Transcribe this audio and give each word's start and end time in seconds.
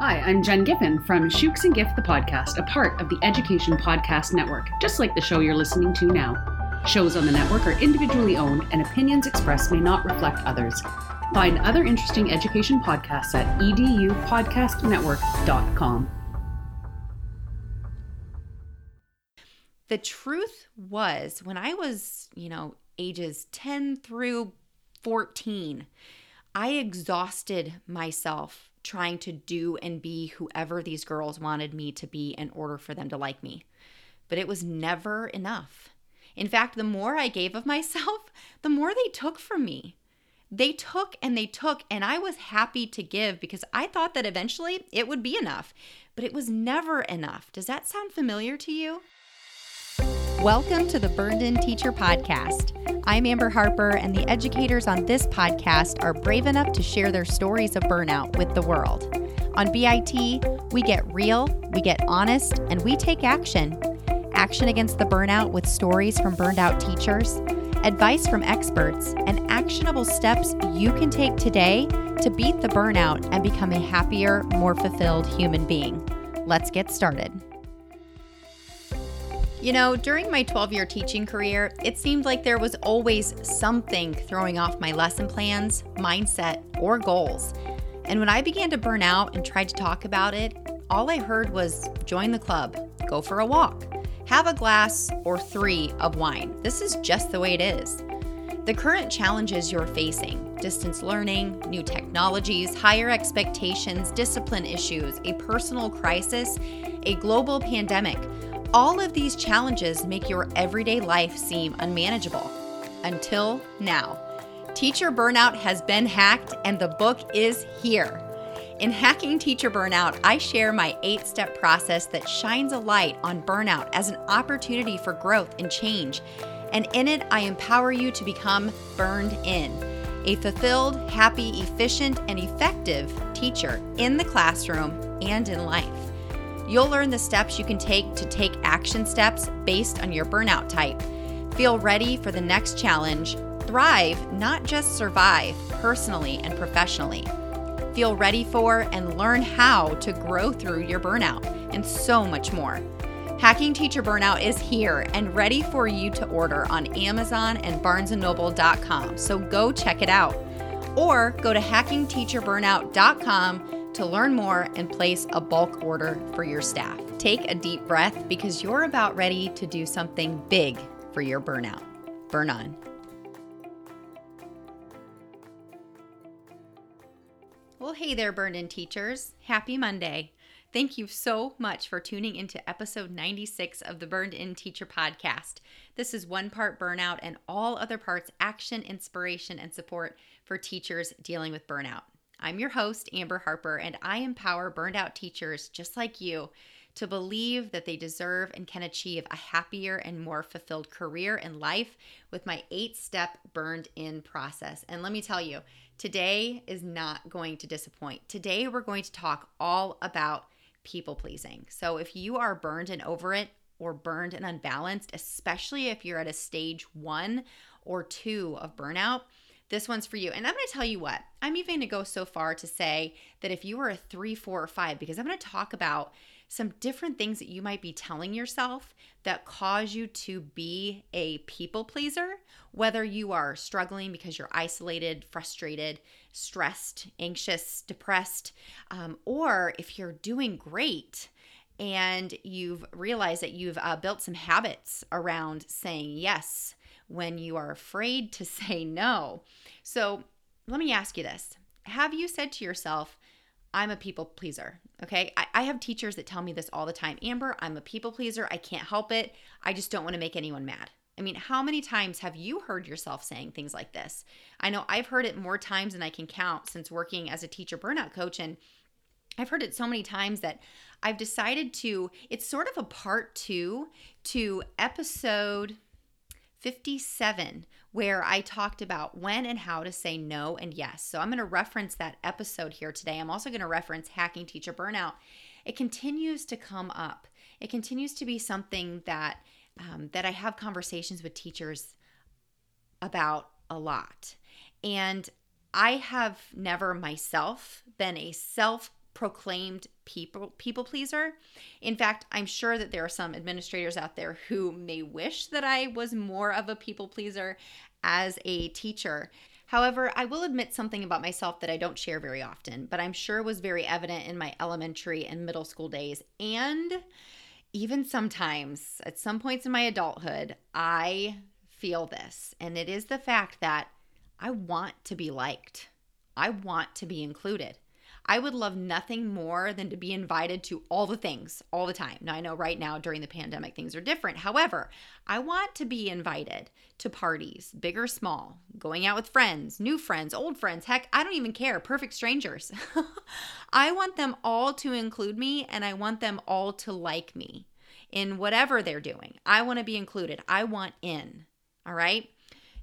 Hi, 0.00 0.20
I'm 0.20 0.44
Jen 0.44 0.62
Giffen 0.62 1.02
from 1.02 1.28
Shukes 1.28 1.64
and 1.64 1.74
Giffen 1.74 2.04
podcast, 2.04 2.56
a 2.56 2.62
part 2.62 3.00
of 3.00 3.08
the 3.08 3.18
Education 3.24 3.76
Podcast 3.76 4.32
Network, 4.32 4.68
just 4.80 5.00
like 5.00 5.12
the 5.16 5.20
show 5.20 5.40
you're 5.40 5.56
listening 5.56 5.92
to 5.94 6.06
now. 6.06 6.36
Shows 6.86 7.16
on 7.16 7.26
the 7.26 7.32
network 7.32 7.66
are 7.66 7.76
individually 7.80 8.36
owned, 8.36 8.64
and 8.70 8.80
opinions 8.80 9.26
expressed 9.26 9.72
may 9.72 9.80
not 9.80 10.04
reflect 10.04 10.38
others. 10.46 10.80
Find 11.34 11.58
other 11.58 11.82
interesting 11.82 12.30
education 12.30 12.78
podcasts 12.78 13.34
at 13.34 13.58
edupodcastnetwork.com. 13.58 16.10
The 19.88 19.98
truth 19.98 20.68
was, 20.76 21.42
when 21.42 21.56
I 21.56 21.74
was, 21.74 22.28
you 22.36 22.48
know, 22.48 22.76
ages 22.98 23.48
10 23.50 23.96
through 23.96 24.52
14, 25.02 25.88
I 26.54 26.68
exhausted 26.68 27.72
myself 27.88 28.67
trying 28.88 29.18
to 29.18 29.32
do 29.32 29.76
and 29.82 30.00
be 30.00 30.28
whoever 30.28 30.82
these 30.82 31.04
girls 31.04 31.38
wanted 31.38 31.74
me 31.74 31.92
to 31.92 32.06
be 32.06 32.30
in 32.30 32.50
order 32.50 32.78
for 32.78 32.94
them 32.94 33.08
to 33.10 33.16
like 33.16 33.42
me. 33.42 33.64
But 34.28 34.38
it 34.38 34.48
was 34.48 34.64
never 34.64 35.26
enough. 35.28 35.90
In 36.34 36.48
fact, 36.48 36.74
the 36.74 36.84
more 36.84 37.16
I 37.16 37.28
gave 37.28 37.54
of 37.54 37.66
myself, 37.74 38.32
the 38.62 38.70
more 38.70 38.94
they 38.94 39.10
took 39.12 39.38
from 39.38 39.64
me. 39.64 39.94
They 40.50 40.72
took 40.72 41.16
and 41.20 41.36
they 41.36 41.44
took, 41.44 41.84
and 41.90 42.02
I 42.02 42.16
was 42.16 42.36
happy 42.36 42.86
to 42.86 43.02
give 43.02 43.38
because 43.38 43.64
I 43.74 43.86
thought 43.86 44.14
that 44.14 44.24
eventually 44.24 44.86
it 44.90 45.06
would 45.06 45.22
be 45.22 45.36
enough, 45.36 45.74
but 46.14 46.24
it 46.24 46.32
was 46.32 46.48
never 46.48 47.02
enough. 47.02 47.52
Does 47.52 47.66
that 47.66 47.86
sound 47.86 48.12
familiar 48.12 48.56
to 48.56 48.72
you? 48.72 49.02
Welcome 50.42 50.86
to 50.90 51.00
the 51.00 51.08
Burned 51.08 51.42
In 51.42 51.56
Teacher 51.56 51.90
Podcast. 51.90 52.70
I'm 53.08 53.26
Amber 53.26 53.48
Harper, 53.48 53.96
and 53.96 54.14
the 54.14 54.26
educators 54.30 54.86
on 54.86 55.04
this 55.04 55.26
podcast 55.26 56.00
are 56.04 56.14
brave 56.14 56.46
enough 56.46 56.70
to 56.74 56.82
share 56.82 57.10
their 57.10 57.24
stories 57.24 57.74
of 57.74 57.82
burnout 57.82 58.38
with 58.38 58.54
the 58.54 58.62
world. 58.62 59.12
On 59.56 59.72
BIT, 59.72 60.14
we 60.70 60.82
get 60.82 61.04
real, 61.12 61.48
we 61.72 61.80
get 61.80 62.00
honest, 62.06 62.60
and 62.70 62.80
we 62.82 62.94
take 62.96 63.24
action. 63.24 63.76
Action 64.32 64.68
against 64.68 64.98
the 64.98 65.04
burnout 65.04 65.50
with 65.50 65.66
stories 65.66 66.20
from 66.20 66.36
burned 66.36 66.60
out 66.60 66.78
teachers, 66.78 67.38
advice 67.82 68.28
from 68.28 68.44
experts, 68.44 69.14
and 69.26 69.50
actionable 69.50 70.04
steps 70.04 70.54
you 70.72 70.92
can 70.92 71.10
take 71.10 71.36
today 71.36 71.86
to 72.22 72.30
beat 72.30 72.60
the 72.60 72.68
burnout 72.68 73.28
and 73.32 73.42
become 73.42 73.72
a 73.72 73.80
happier, 73.80 74.44
more 74.44 74.76
fulfilled 74.76 75.26
human 75.26 75.66
being. 75.66 76.00
Let's 76.46 76.70
get 76.70 76.92
started. 76.92 77.32
You 79.60 79.72
know, 79.72 79.96
during 79.96 80.30
my 80.30 80.44
12 80.44 80.72
year 80.72 80.86
teaching 80.86 81.26
career, 81.26 81.72
it 81.82 81.98
seemed 81.98 82.24
like 82.24 82.44
there 82.44 82.58
was 82.58 82.76
always 82.76 83.34
something 83.42 84.14
throwing 84.14 84.56
off 84.56 84.78
my 84.78 84.92
lesson 84.92 85.26
plans, 85.26 85.82
mindset, 85.96 86.62
or 86.80 86.96
goals. 86.96 87.54
And 88.04 88.20
when 88.20 88.28
I 88.28 88.40
began 88.40 88.70
to 88.70 88.78
burn 88.78 89.02
out 89.02 89.34
and 89.34 89.44
tried 89.44 89.68
to 89.70 89.74
talk 89.74 90.04
about 90.04 90.32
it, 90.32 90.56
all 90.88 91.10
I 91.10 91.18
heard 91.18 91.50
was 91.50 91.88
join 92.04 92.30
the 92.30 92.38
club, 92.38 92.76
go 93.08 93.20
for 93.20 93.40
a 93.40 93.46
walk, 93.46 93.82
have 94.26 94.46
a 94.46 94.54
glass 94.54 95.10
or 95.24 95.36
three 95.36 95.92
of 95.98 96.14
wine. 96.14 96.54
This 96.62 96.80
is 96.80 96.94
just 97.02 97.32
the 97.32 97.40
way 97.40 97.54
it 97.54 97.60
is. 97.60 98.04
The 98.64 98.74
current 98.74 99.10
challenges 99.10 99.72
you're 99.72 99.88
facing 99.88 100.54
distance 100.60 101.02
learning, 101.02 101.58
new 101.68 101.82
technologies, 101.82 102.74
higher 102.76 103.10
expectations, 103.10 104.12
discipline 104.12 104.66
issues, 104.66 105.20
a 105.24 105.32
personal 105.34 105.90
crisis, 105.90 106.58
a 107.04 107.14
global 107.16 107.60
pandemic 107.60 108.18
all 108.74 109.00
of 109.00 109.12
these 109.12 109.34
challenges 109.34 110.04
make 110.04 110.28
your 110.28 110.48
everyday 110.54 111.00
life 111.00 111.36
seem 111.36 111.74
unmanageable. 111.78 112.50
Until 113.04 113.60
now. 113.80 114.18
Teacher 114.74 115.10
burnout 115.10 115.56
has 115.56 115.82
been 115.82 116.06
hacked, 116.06 116.54
and 116.64 116.78
the 116.78 116.88
book 116.88 117.18
is 117.34 117.66
here. 117.82 118.22
In 118.80 118.92
Hacking 118.92 119.40
Teacher 119.40 119.70
Burnout, 119.70 120.20
I 120.22 120.38
share 120.38 120.72
my 120.72 120.96
eight 121.02 121.26
step 121.26 121.58
process 121.58 122.06
that 122.06 122.28
shines 122.28 122.72
a 122.72 122.78
light 122.78 123.16
on 123.24 123.42
burnout 123.42 123.88
as 123.92 124.08
an 124.08 124.16
opportunity 124.28 124.96
for 124.96 125.14
growth 125.14 125.52
and 125.58 125.68
change. 125.68 126.20
And 126.72 126.86
in 126.94 127.08
it, 127.08 127.26
I 127.30 127.40
empower 127.40 127.90
you 127.90 128.12
to 128.12 128.24
become 128.24 128.70
burned 128.96 129.32
in 129.44 129.72
a 130.24 130.36
fulfilled, 130.36 130.96
happy, 131.10 131.60
efficient, 131.60 132.20
and 132.28 132.38
effective 132.38 133.10
teacher 133.34 133.80
in 133.96 134.16
the 134.16 134.24
classroom 134.24 134.90
and 135.22 135.48
in 135.48 135.64
life. 135.64 136.12
You'll 136.68 136.90
learn 136.90 137.08
the 137.08 137.18
steps 137.18 137.58
you 137.58 137.64
can 137.64 137.78
take 137.78 138.14
to 138.14 138.26
take 138.26 138.52
action 138.62 139.06
steps 139.06 139.48
based 139.64 140.02
on 140.02 140.12
your 140.12 140.26
burnout 140.26 140.68
type. 140.68 141.02
Feel 141.54 141.78
ready 141.78 142.18
for 142.18 142.30
the 142.30 142.42
next 142.42 142.76
challenge. 142.76 143.38
Thrive, 143.62 144.32
not 144.34 144.64
just 144.64 144.96
survive, 144.96 145.56
personally 145.70 146.40
and 146.44 146.54
professionally. 146.58 147.24
Feel 147.94 148.16
ready 148.16 148.44
for 148.44 148.80
and 148.92 149.16
learn 149.16 149.40
how 149.40 149.94
to 149.94 150.12
grow 150.12 150.52
through 150.52 150.84
your 150.84 151.00
burnout, 151.00 151.42
and 151.74 151.84
so 151.84 152.24
much 152.24 152.52
more. 152.52 152.80
Hacking 153.40 153.72
Teacher 153.72 154.02
Burnout 154.02 154.44
is 154.44 154.58
here 154.58 155.06
and 155.14 155.34
ready 155.34 155.62
for 155.62 155.86
you 155.86 156.10
to 156.10 156.28
order 156.28 156.66
on 156.70 156.86
Amazon 156.94 157.56
and 157.58 157.80
barnesandnoble.com. 157.82 159.16
So 159.16 159.38
go 159.38 159.72
check 159.72 160.02
it 160.02 160.08
out. 160.08 160.36
Or 160.96 161.30
go 161.40 161.52
to 161.52 161.60
hackingteacherburnout.com 161.60 163.77
to 163.98 164.06
learn 164.06 164.32
more 164.32 164.68
and 164.76 164.88
place 164.88 165.26
a 165.32 165.40
bulk 165.40 165.82
order 165.82 166.20
for 166.32 166.44
your 166.44 166.62
staff. 166.62 167.00
Take 167.18 167.50
a 167.50 167.54
deep 167.56 167.84
breath 167.88 168.28
because 168.28 168.62
you're 168.62 168.84
about 168.84 169.16
ready 169.16 169.48
to 169.56 169.66
do 169.66 169.84
something 169.84 170.40
big 170.48 170.78
for 171.12 171.20
your 171.20 171.40
burnout. 171.40 171.82
Burn 172.30 172.48
on. 172.48 172.76
Well, 177.80 177.92
hey 177.92 178.14
there, 178.14 178.30
Burned 178.30 178.54
In 178.54 178.68
teachers. 178.68 179.32
Happy 179.46 179.76
Monday. 179.76 180.30
Thank 180.72 180.96
you 180.96 181.08
so 181.08 181.54
much 181.58 181.88
for 181.88 181.98
tuning 181.98 182.36
into 182.36 182.68
episode 182.70 183.10
96 183.10 183.82
of 183.82 183.98
the 183.98 184.06
Burned 184.06 184.34
In 184.34 184.54
Teacher 184.54 184.86
podcast. 184.86 185.54
This 185.96 186.14
is 186.14 186.24
one 186.24 186.50
part 186.50 186.78
burnout 186.78 187.18
and 187.20 187.36
all 187.48 187.76
other 187.76 187.98
parts 187.98 188.30
action, 188.38 188.82
inspiration, 188.82 189.58
and 189.58 189.74
support 189.74 190.16
for 190.44 190.56
teachers 190.56 191.14
dealing 191.20 191.50
with 191.50 191.66
burnout. 191.66 192.02
I'm 192.40 192.58
your 192.58 192.70
host, 192.70 193.08
Amber 193.12 193.38
Harper, 193.38 193.78
and 193.78 193.98
I 194.02 194.18
empower 194.18 194.70
burned 194.70 194.96
out 194.96 195.14
teachers 195.14 195.68
just 195.68 195.96
like 195.96 196.20
you 196.20 196.50
to 196.94 197.06
believe 197.06 197.70
that 197.72 197.84
they 197.84 197.96
deserve 197.96 198.50
and 198.54 198.66
can 198.66 198.82
achieve 198.82 199.24
a 199.30 199.36
happier 199.36 199.96
and 199.96 200.20
more 200.20 200.42
fulfilled 200.42 200.90
career 200.90 201.36
and 201.36 201.60
life 201.60 201.96
with 202.30 202.46
my 202.46 202.62
eight 202.70 202.96
step 202.96 203.38
burned 203.52 203.88
in 203.96 204.22
process. 204.22 204.84
And 204.88 205.02
let 205.02 205.12
me 205.12 205.22
tell 205.22 205.40
you, 205.40 205.60
today 205.96 206.62
is 206.66 206.82
not 206.82 207.28
going 207.28 207.56
to 207.58 207.66
disappoint. 207.66 208.28
Today, 208.28 208.68
we're 208.68 208.80
going 208.80 209.04
to 209.04 209.12
talk 209.12 209.48
all 209.60 209.98
about 210.02 210.44
people 210.84 211.14
pleasing. 211.14 211.66
So 211.68 211.98
if 211.98 212.16
you 212.16 212.36
are 212.36 212.54
burned 212.54 212.90
and 212.90 213.02
over 213.02 213.34
it, 213.34 213.48
or 213.78 213.92
burned 213.92 214.34
and 214.34 214.44
unbalanced, 214.44 215.10
especially 215.14 215.88
if 215.88 216.04
you're 216.04 216.18
at 216.18 216.26
a 216.26 216.32
stage 216.32 216.82
one 216.94 217.44
or 217.84 218.02
two 218.02 218.56
of 218.60 218.76
burnout, 218.76 219.22
this 219.68 219.88
one's 219.88 220.06
for 220.06 220.16
you. 220.16 220.30
And 220.30 220.46
I'm 220.46 220.54
going 220.54 220.66
to 220.66 220.72
tell 220.72 220.84
you 220.84 220.98
what, 220.98 221.20
I'm 221.42 221.56
even 221.56 221.76
going 221.76 221.80
to 221.80 221.86
go 221.86 222.02
so 222.02 222.24
far 222.24 222.54
to 222.54 222.66
say 222.66 223.14
that 223.40 223.50
if 223.50 223.64
you 223.64 223.78
are 223.80 223.90
a 223.90 223.96
three, 223.96 224.34
four, 224.34 224.62
or 224.62 224.66
five, 224.66 224.98
because 224.98 225.18
I'm 225.18 225.26
going 225.26 225.38
to 225.38 225.46
talk 225.46 225.72
about 225.72 226.12
some 226.48 226.72
different 226.80 227.18
things 227.18 227.38
that 227.38 227.48
you 227.48 227.60
might 227.60 227.82
be 227.82 227.92
telling 227.92 228.32
yourself 228.32 228.94
that 229.24 229.44
cause 229.44 229.94
you 229.94 230.06
to 230.06 230.40
be 230.40 231.04
a 231.12 231.38
people 231.38 231.84
pleaser, 231.84 232.36
whether 232.72 233.04
you 233.04 233.32
are 233.32 233.54
struggling 233.54 234.10
because 234.12 234.38
you're 234.38 234.48
isolated, 234.50 235.26
frustrated, 235.30 236.00
stressed, 236.32 237.08
anxious, 237.18 237.82
depressed, 237.82 238.52
um, 238.90 239.18
or 239.26 239.74
if 239.78 239.98
you're 239.98 240.12
doing 240.12 240.56
great 240.56 241.28
and 241.78 242.34
you've 242.42 242.84
realized 242.92 243.42
that 243.42 243.52
you've 243.52 243.78
uh, 243.78 243.96
built 243.96 244.22
some 244.22 244.34
habits 244.34 245.04
around 245.12 245.64
saying 245.68 246.12
yes 246.12 246.74
when 247.08 247.38
you 247.38 247.56
are 247.56 247.70
afraid 247.70 248.32
to 248.32 248.44
say 248.44 248.84
no. 248.84 249.42
So 249.82 250.24
let 250.66 250.78
me 250.78 250.92
ask 250.92 251.16
you 251.16 251.24
this 251.24 251.56
Have 251.84 252.14
you 252.14 252.28
said 252.28 252.52
to 252.52 252.64
yourself, 252.64 253.18
I'm 253.74 253.90
a 253.90 253.96
people 253.96 254.24
pleaser. 254.24 254.80
Okay. 255.02 255.32
I, 255.36 255.46
I, 255.54 255.62
have 255.62 255.78
teachers 255.78 256.16
that 256.16 256.26
tell 256.26 256.42
me 256.42 256.52
this 256.52 256.70
all 256.72 256.86
the 256.86 256.92
time 256.92 257.18
Amber, 257.22 257.54
I'm 257.60 257.76
a 257.76 257.82
people 257.82 258.12
pleaser. 258.12 258.48
I 258.50 258.56
can't 258.56 258.88
help 258.88 259.12
it. 259.12 259.34
I 259.62 259.72
just 259.72 259.90
don't 259.90 260.04
want 260.04 260.14
to 260.14 260.20
make 260.20 260.36
anyone 260.36 260.64
mad. 260.64 260.90
I 261.18 261.22
mean, 261.22 261.34
how 261.34 261.62
many 261.62 261.80
times 261.80 262.20
have 262.20 262.36
you 262.36 262.60
heard 262.60 262.86
yourself 262.86 263.24
saying 263.24 263.50
things 263.50 263.74
like 263.74 263.92
this? 263.92 264.24
I 264.60 264.70
know 264.70 264.84
I've 264.88 265.08
heard 265.08 265.26
it 265.26 265.36
more 265.36 265.58
times 265.58 265.92
than 265.92 266.02
I 266.02 266.10
can 266.10 266.26
count 266.26 266.68
since 266.68 266.90
working 266.90 267.28
as 267.28 267.42
a 267.42 267.48
teacher 267.48 267.76
burnout 267.76 268.12
coach. 268.12 268.38
And 268.38 268.56
I've 269.36 269.48
heard 269.48 269.62
it 269.62 269.74
so 269.74 269.86
many 269.86 270.02
times 270.02 270.40
that 270.40 270.60
I've 271.02 271.16
decided 271.16 271.74
to, 271.74 272.10
it's 272.30 272.46
sort 272.46 272.68
of 272.68 272.78
a 272.78 272.86
part 272.86 273.34
two 273.34 273.88
to 274.24 274.62
episode 274.78 275.76
57, 276.60 277.66
where 277.92 278.22
I 278.24 278.40
talked 278.40 278.82
about 278.82 279.16
when 279.16 279.46
and 279.46 279.60
how 279.60 279.82
to 279.82 279.92
say 279.92 280.18
no 280.18 280.56
and 280.56 280.74
yes. 280.74 281.02
So 281.02 281.20
I'm 281.20 281.28
going 281.28 281.38
to 281.38 281.44
reference 281.44 281.94
that 281.96 282.16
episode 282.24 282.74
here 282.74 282.92
today. 282.92 283.18
I'm 283.18 283.30
also 283.30 283.50
going 283.50 283.60
to 283.60 283.66
reference 283.66 284.08
hacking 284.08 284.46
teacher 284.46 284.72
burnout. 284.72 285.14
It 285.64 285.76
continues 285.76 286.44
to 286.46 286.56
come 286.56 286.90
up. 286.90 287.26
It 287.60 287.70
continues 287.70 288.14
to 288.14 288.24
be 288.24 288.38
something 288.38 289.02
that 289.06 289.38
um, 289.78 290.10
that 290.12 290.24
I 290.24 290.32
have 290.32 290.56
conversations 290.56 291.22
with 291.22 291.34
teachers 291.34 291.94
about 293.00 293.50
a 293.70 293.78
lot. 293.78 294.34
And 294.82 295.28
I 295.72 295.92
have 295.92 296.40
never 296.54 296.94
myself 296.94 297.84
been 297.98 298.16
a 298.16 298.32
self 298.32 298.90
proclaimed 299.18 299.88
people 300.04 300.54
people 300.58 300.84
pleaser. 300.84 301.32
In 301.80 301.96
fact, 301.96 302.24
I'm 302.30 302.46
sure 302.46 302.78
that 302.78 302.92
there 302.92 303.04
are 303.04 303.08
some 303.08 303.34
administrators 303.34 303.96
out 303.96 304.14
there 304.14 304.38
who 304.46 304.70
may 304.70 305.02
wish 305.02 305.48
that 305.48 305.64
I 305.64 305.88
was 305.88 306.14
more 306.14 306.52
of 306.54 306.68
a 306.68 306.76
people 306.76 307.08
pleaser 307.08 307.56
as 308.04 308.38
a 308.44 308.68
teacher. 308.68 309.32
However, 309.66 310.12
I 310.14 310.24
will 310.24 310.44
admit 310.44 310.72
something 310.72 311.02
about 311.02 311.20
myself 311.20 311.58
that 311.58 311.68
I 311.68 311.76
don't 311.76 311.98
share 311.98 312.20
very 312.20 312.42
often, 312.42 312.86
but 312.86 313.00
I'm 313.00 313.12
sure 313.12 313.42
was 313.42 313.58
very 313.58 313.84
evident 313.84 314.28
in 314.28 314.38
my 314.38 314.54
elementary 314.60 315.26
and 315.26 315.44
middle 315.44 315.64
school 315.64 315.88
days 315.88 316.22
and 316.38 317.02
even 317.72 318.04
sometimes 318.04 319.00
at 319.04 319.18
some 319.18 319.40
points 319.40 319.66
in 319.66 319.72
my 319.72 319.80
adulthood, 319.80 320.54
I 320.72 321.38
feel 321.66 322.06
this, 322.06 322.54
and 322.60 322.78
it 322.78 322.88
is 322.88 323.06
the 323.06 323.18
fact 323.18 323.58
that 323.62 323.88
I 324.38 324.52
want 324.52 324.94
to 325.06 325.16
be 325.16 325.32
liked. 325.32 325.88
I 326.36 326.50
want 326.50 326.94
to 326.94 327.06
be 327.06 327.24
included. 327.24 327.78
I 328.30 328.38
would 328.38 328.54
love 328.54 328.76
nothing 328.76 329.26
more 329.26 329.72
than 329.72 329.88
to 329.88 329.96
be 329.96 330.12
invited 330.12 330.62
to 330.64 330.82
all 330.90 331.06
the 331.06 331.16
things 331.16 331.62
all 331.72 331.86
the 331.86 331.94
time. 331.94 332.18
Now, 332.20 332.34
I 332.34 332.42
know 332.42 332.54
right 332.54 332.78
now 332.78 332.98
during 332.98 333.22
the 333.22 333.26
pandemic 333.26 333.74
things 333.74 333.96
are 333.96 334.02
different. 334.02 334.36
However, 334.36 334.90
I 335.26 335.38
want 335.38 335.74
to 335.76 335.86
be 335.86 336.10
invited 336.10 336.70
to 336.98 337.08
parties, 337.08 337.72
big 337.78 337.96
or 337.96 338.06
small, 338.06 338.60
going 338.78 339.06
out 339.06 339.16
with 339.16 339.28
friends, 339.28 339.80
new 339.80 339.96
friends, 339.96 340.34
old 340.34 340.58
friends. 340.58 340.84
Heck, 340.84 341.08
I 341.10 341.24
don't 341.24 341.34
even 341.34 341.52
care. 341.52 341.80
Perfect 341.80 342.12
strangers. 342.12 342.70
I 343.72 343.92
want 343.92 344.16
them 344.16 344.36
all 344.44 344.74
to 344.74 344.92
include 344.92 345.38
me 345.38 345.64
and 345.64 345.82
I 345.82 345.94
want 345.94 346.20
them 346.20 346.40
all 346.46 346.74
to 346.74 346.92
like 346.92 347.34
me 347.34 347.66
in 348.12 348.36
whatever 348.36 348.82
they're 348.82 349.00
doing. 349.00 349.38
I 349.46 349.62
want 349.62 349.78
to 349.78 349.84
be 349.84 349.96
included. 349.96 350.42
I 350.46 350.64
want 350.64 350.92
in. 351.00 351.46
All 351.86 351.94
right. 351.94 352.28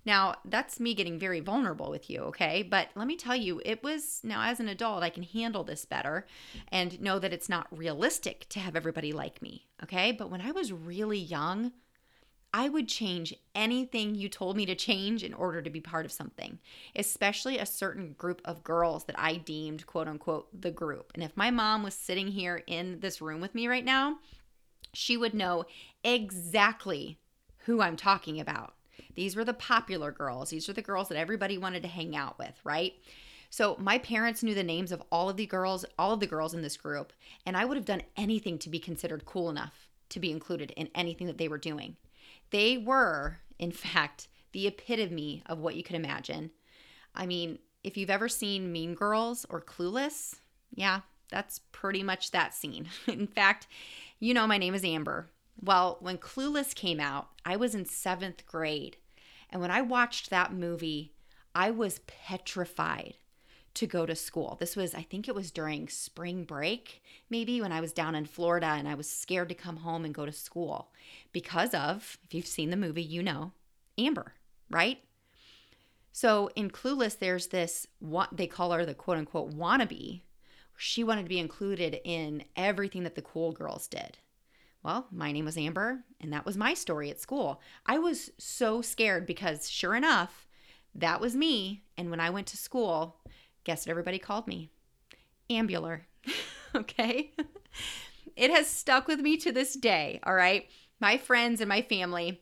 Now, 0.05 0.35
that's 0.45 0.79
me 0.79 0.93
getting 0.93 1.17
very 1.17 1.39
vulnerable 1.39 1.89
with 1.89 2.09
you, 2.09 2.21
okay? 2.21 2.61
But 2.61 2.89
let 2.95 3.07
me 3.07 3.15
tell 3.15 3.35
you, 3.35 3.61
it 3.65 3.83
was 3.83 4.21
now 4.23 4.43
as 4.43 4.59
an 4.59 4.67
adult, 4.67 5.03
I 5.03 5.09
can 5.09 5.23
handle 5.23 5.63
this 5.63 5.83
better 5.83 6.27
and 6.71 7.01
know 7.01 7.17
that 7.17 7.33
it's 7.33 7.49
not 7.49 7.67
realistic 7.75 8.47
to 8.49 8.59
have 8.59 8.75
everybody 8.75 9.11
like 9.11 9.41
me, 9.41 9.65
okay? 9.83 10.11
But 10.11 10.29
when 10.29 10.41
I 10.41 10.51
was 10.51 10.71
really 10.71 11.17
young, 11.17 11.71
I 12.53 12.69
would 12.69 12.87
change 12.87 13.33
anything 13.53 14.15
you 14.15 14.29
told 14.29 14.55
me 14.55 14.65
to 14.67 14.75
change 14.75 15.23
in 15.23 15.33
order 15.33 15.61
to 15.61 15.69
be 15.69 15.81
part 15.81 16.05
of 16.05 16.11
something, 16.11 16.59
especially 16.95 17.57
a 17.57 17.65
certain 17.65 18.13
group 18.13 18.41
of 18.45 18.63
girls 18.63 19.03
that 19.05 19.19
I 19.19 19.35
deemed, 19.35 19.85
quote 19.85 20.07
unquote, 20.07 20.61
the 20.61 20.71
group. 20.71 21.11
And 21.15 21.23
if 21.23 21.35
my 21.35 21.51
mom 21.51 21.83
was 21.83 21.95
sitting 21.95 22.29
here 22.29 22.63
in 22.65 23.01
this 23.01 23.21
room 23.21 23.41
with 23.41 23.55
me 23.55 23.67
right 23.67 23.83
now, 23.83 24.19
she 24.93 25.17
would 25.17 25.33
know 25.33 25.65
exactly 26.03 27.17
who 27.65 27.81
I'm 27.81 27.97
talking 27.97 28.39
about. 28.39 28.75
These 29.15 29.35
were 29.35 29.43
the 29.43 29.53
popular 29.53 30.11
girls. 30.11 30.49
These 30.49 30.69
are 30.69 30.73
the 30.73 30.81
girls 30.81 31.09
that 31.09 31.17
everybody 31.17 31.57
wanted 31.57 31.83
to 31.83 31.89
hang 31.89 32.15
out 32.15 32.37
with, 32.37 32.59
right? 32.63 32.93
So 33.49 33.77
my 33.79 33.97
parents 33.99 34.43
knew 34.43 34.53
the 34.53 34.63
names 34.63 34.91
of 34.91 35.01
all 35.11 35.29
of 35.29 35.37
the 35.37 35.45
girls, 35.45 35.85
all 35.97 36.13
of 36.13 36.19
the 36.19 36.27
girls 36.27 36.53
in 36.53 36.61
this 36.61 36.77
group, 36.77 37.13
and 37.45 37.55
I 37.55 37.65
would 37.65 37.77
have 37.77 37.85
done 37.85 38.01
anything 38.17 38.57
to 38.59 38.69
be 38.69 38.79
considered 38.79 39.25
cool 39.25 39.49
enough 39.49 39.87
to 40.09 40.19
be 40.19 40.31
included 40.31 40.71
in 40.71 40.89
anything 40.95 41.27
that 41.27 41.37
they 41.37 41.47
were 41.47 41.57
doing. 41.57 41.95
They 42.51 42.77
were, 42.77 43.37
in 43.57 43.71
fact, 43.71 44.27
the 44.51 44.67
epitome 44.67 45.43
of 45.45 45.59
what 45.59 45.75
you 45.75 45.83
could 45.83 45.95
imagine. 45.95 46.51
I 47.13 47.25
mean, 47.25 47.59
if 47.83 47.97
you've 47.97 48.09
ever 48.09 48.27
seen 48.27 48.71
Mean 48.71 48.93
Girls 48.93 49.45
or 49.49 49.61
Clueless, 49.61 50.35
yeah, 50.73 51.01
that's 51.29 51.59
pretty 51.71 52.03
much 52.03 52.31
that 52.31 52.53
scene. 52.53 52.87
in 53.07 53.27
fact, 53.27 53.67
you 54.19 54.33
know 54.33 54.47
my 54.47 54.57
name 54.57 54.73
is 54.73 54.83
Amber. 54.83 55.29
Well, 55.61 55.97
when 55.99 56.17
Clueless 56.17 56.75
came 56.75 56.99
out, 56.99 57.29
I 57.45 57.55
was 57.55 57.75
in 57.75 57.85
seventh 57.85 58.45
grade. 58.45 58.97
And 59.49 59.61
when 59.61 59.71
I 59.71 59.81
watched 59.81 60.29
that 60.29 60.53
movie, 60.53 61.13
I 61.53 61.71
was 61.71 61.99
petrified 62.07 63.15
to 63.75 63.87
go 63.87 64.05
to 64.05 64.15
school. 64.15 64.57
This 64.59 64.75
was, 64.75 64.95
I 64.95 65.01
think 65.01 65.27
it 65.27 65.35
was 65.35 65.51
during 65.51 65.87
spring 65.89 66.43
break, 66.43 67.03
maybe 67.29 67.61
when 67.61 67.71
I 67.71 67.81
was 67.81 67.91
down 67.91 68.15
in 68.15 68.25
Florida 68.25 68.67
and 68.67 68.87
I 68.87 68.95
was 68.95 69.09
scared 69.09 69.49
to 69.49 69.55
come 69.55 69.77
home 69.77 70.05
and 70.05 70.13
go 70.13 70.25
to 70.25 70.31
school 70.31 70.91
because 71.31 71.73
of, 71.73 72.17
if 72.25 72.33
you've 72.33 72.47
seen 72.47 72.69
the 72.69 72.77
movie, 72.77 73.03
you 73.03 73.21
know, 73.21 73.51
Amber, 73.97 74.33
right? 74.69 74.99
So 76.11 76.49
in 76.55 76.71
Clueless, 76.71 77.19
there's 77.19 77.47
this, 77.47 77.87
what 77.99 78.29
they 78.35 78.47
call 78.47 78.71
her 78.71 78.85
the 78.85 78.93
quote 78.93 79.17
unquote 79.17 79.51
wannabe. 79.51 80.21
She 80.77 81.03
wanted 81.03 81.23
to 81.23 81.29
be 81.29 81.39
included 81.39 81.99
in 82.03 82.45
everything 82.55 83.03
that 83.03 83.15
the 83.15 83.21
cool 83.21 83.51
girls 83.51 83.87
did. 83.87 84.17
Well, 84.85 85.07
my 85.11 85.31
name 85.31 85.45
was 85.45 85.57
Amber, 85.57 86.03
and 86.21 86.31
that 86.31 86.45
was 86.45 86.55
my 86.57 86.75
story 86.75 87.09
at 87.09 87.19
school. 87.19 87.59
I 87.87 87.97
was 87.97 88.29
so 88.37 88.83
scared 88.83 89.25
because, 89.25 89.67
sure 89.67 89.95
enough, 89.95 90.47
that 90.93 91.19
was 91.19 91.35
me. 91.35 91.81
And 91.97 92.11
when 92.11 92.19
I 92.19 92.29
went 92.29 92.45
to 92.47 92.57
school, 92.57 93.17
guess 93.63 93.87
what 93.87 93.89
everybody 93.89 94.19
called 94.19 94.45
me? 94.45 94.69
Ambular. 95.49 96.01
okay? 96.75 97.31
it 98.35 98.51
has 98.51 98.67
stuck 98.67 99.07
with 99.07 99.21
me 99.21 99.37
to 99.37 99.51
this 99.51 99.73
day, 99.73 100.19
all 100.21 100.35
right? 100.35 100.69
My 100.99 101.17
friends 101.17 101.61
and 101.61 101.67
my 101.69 101.81
family 101.81 102.39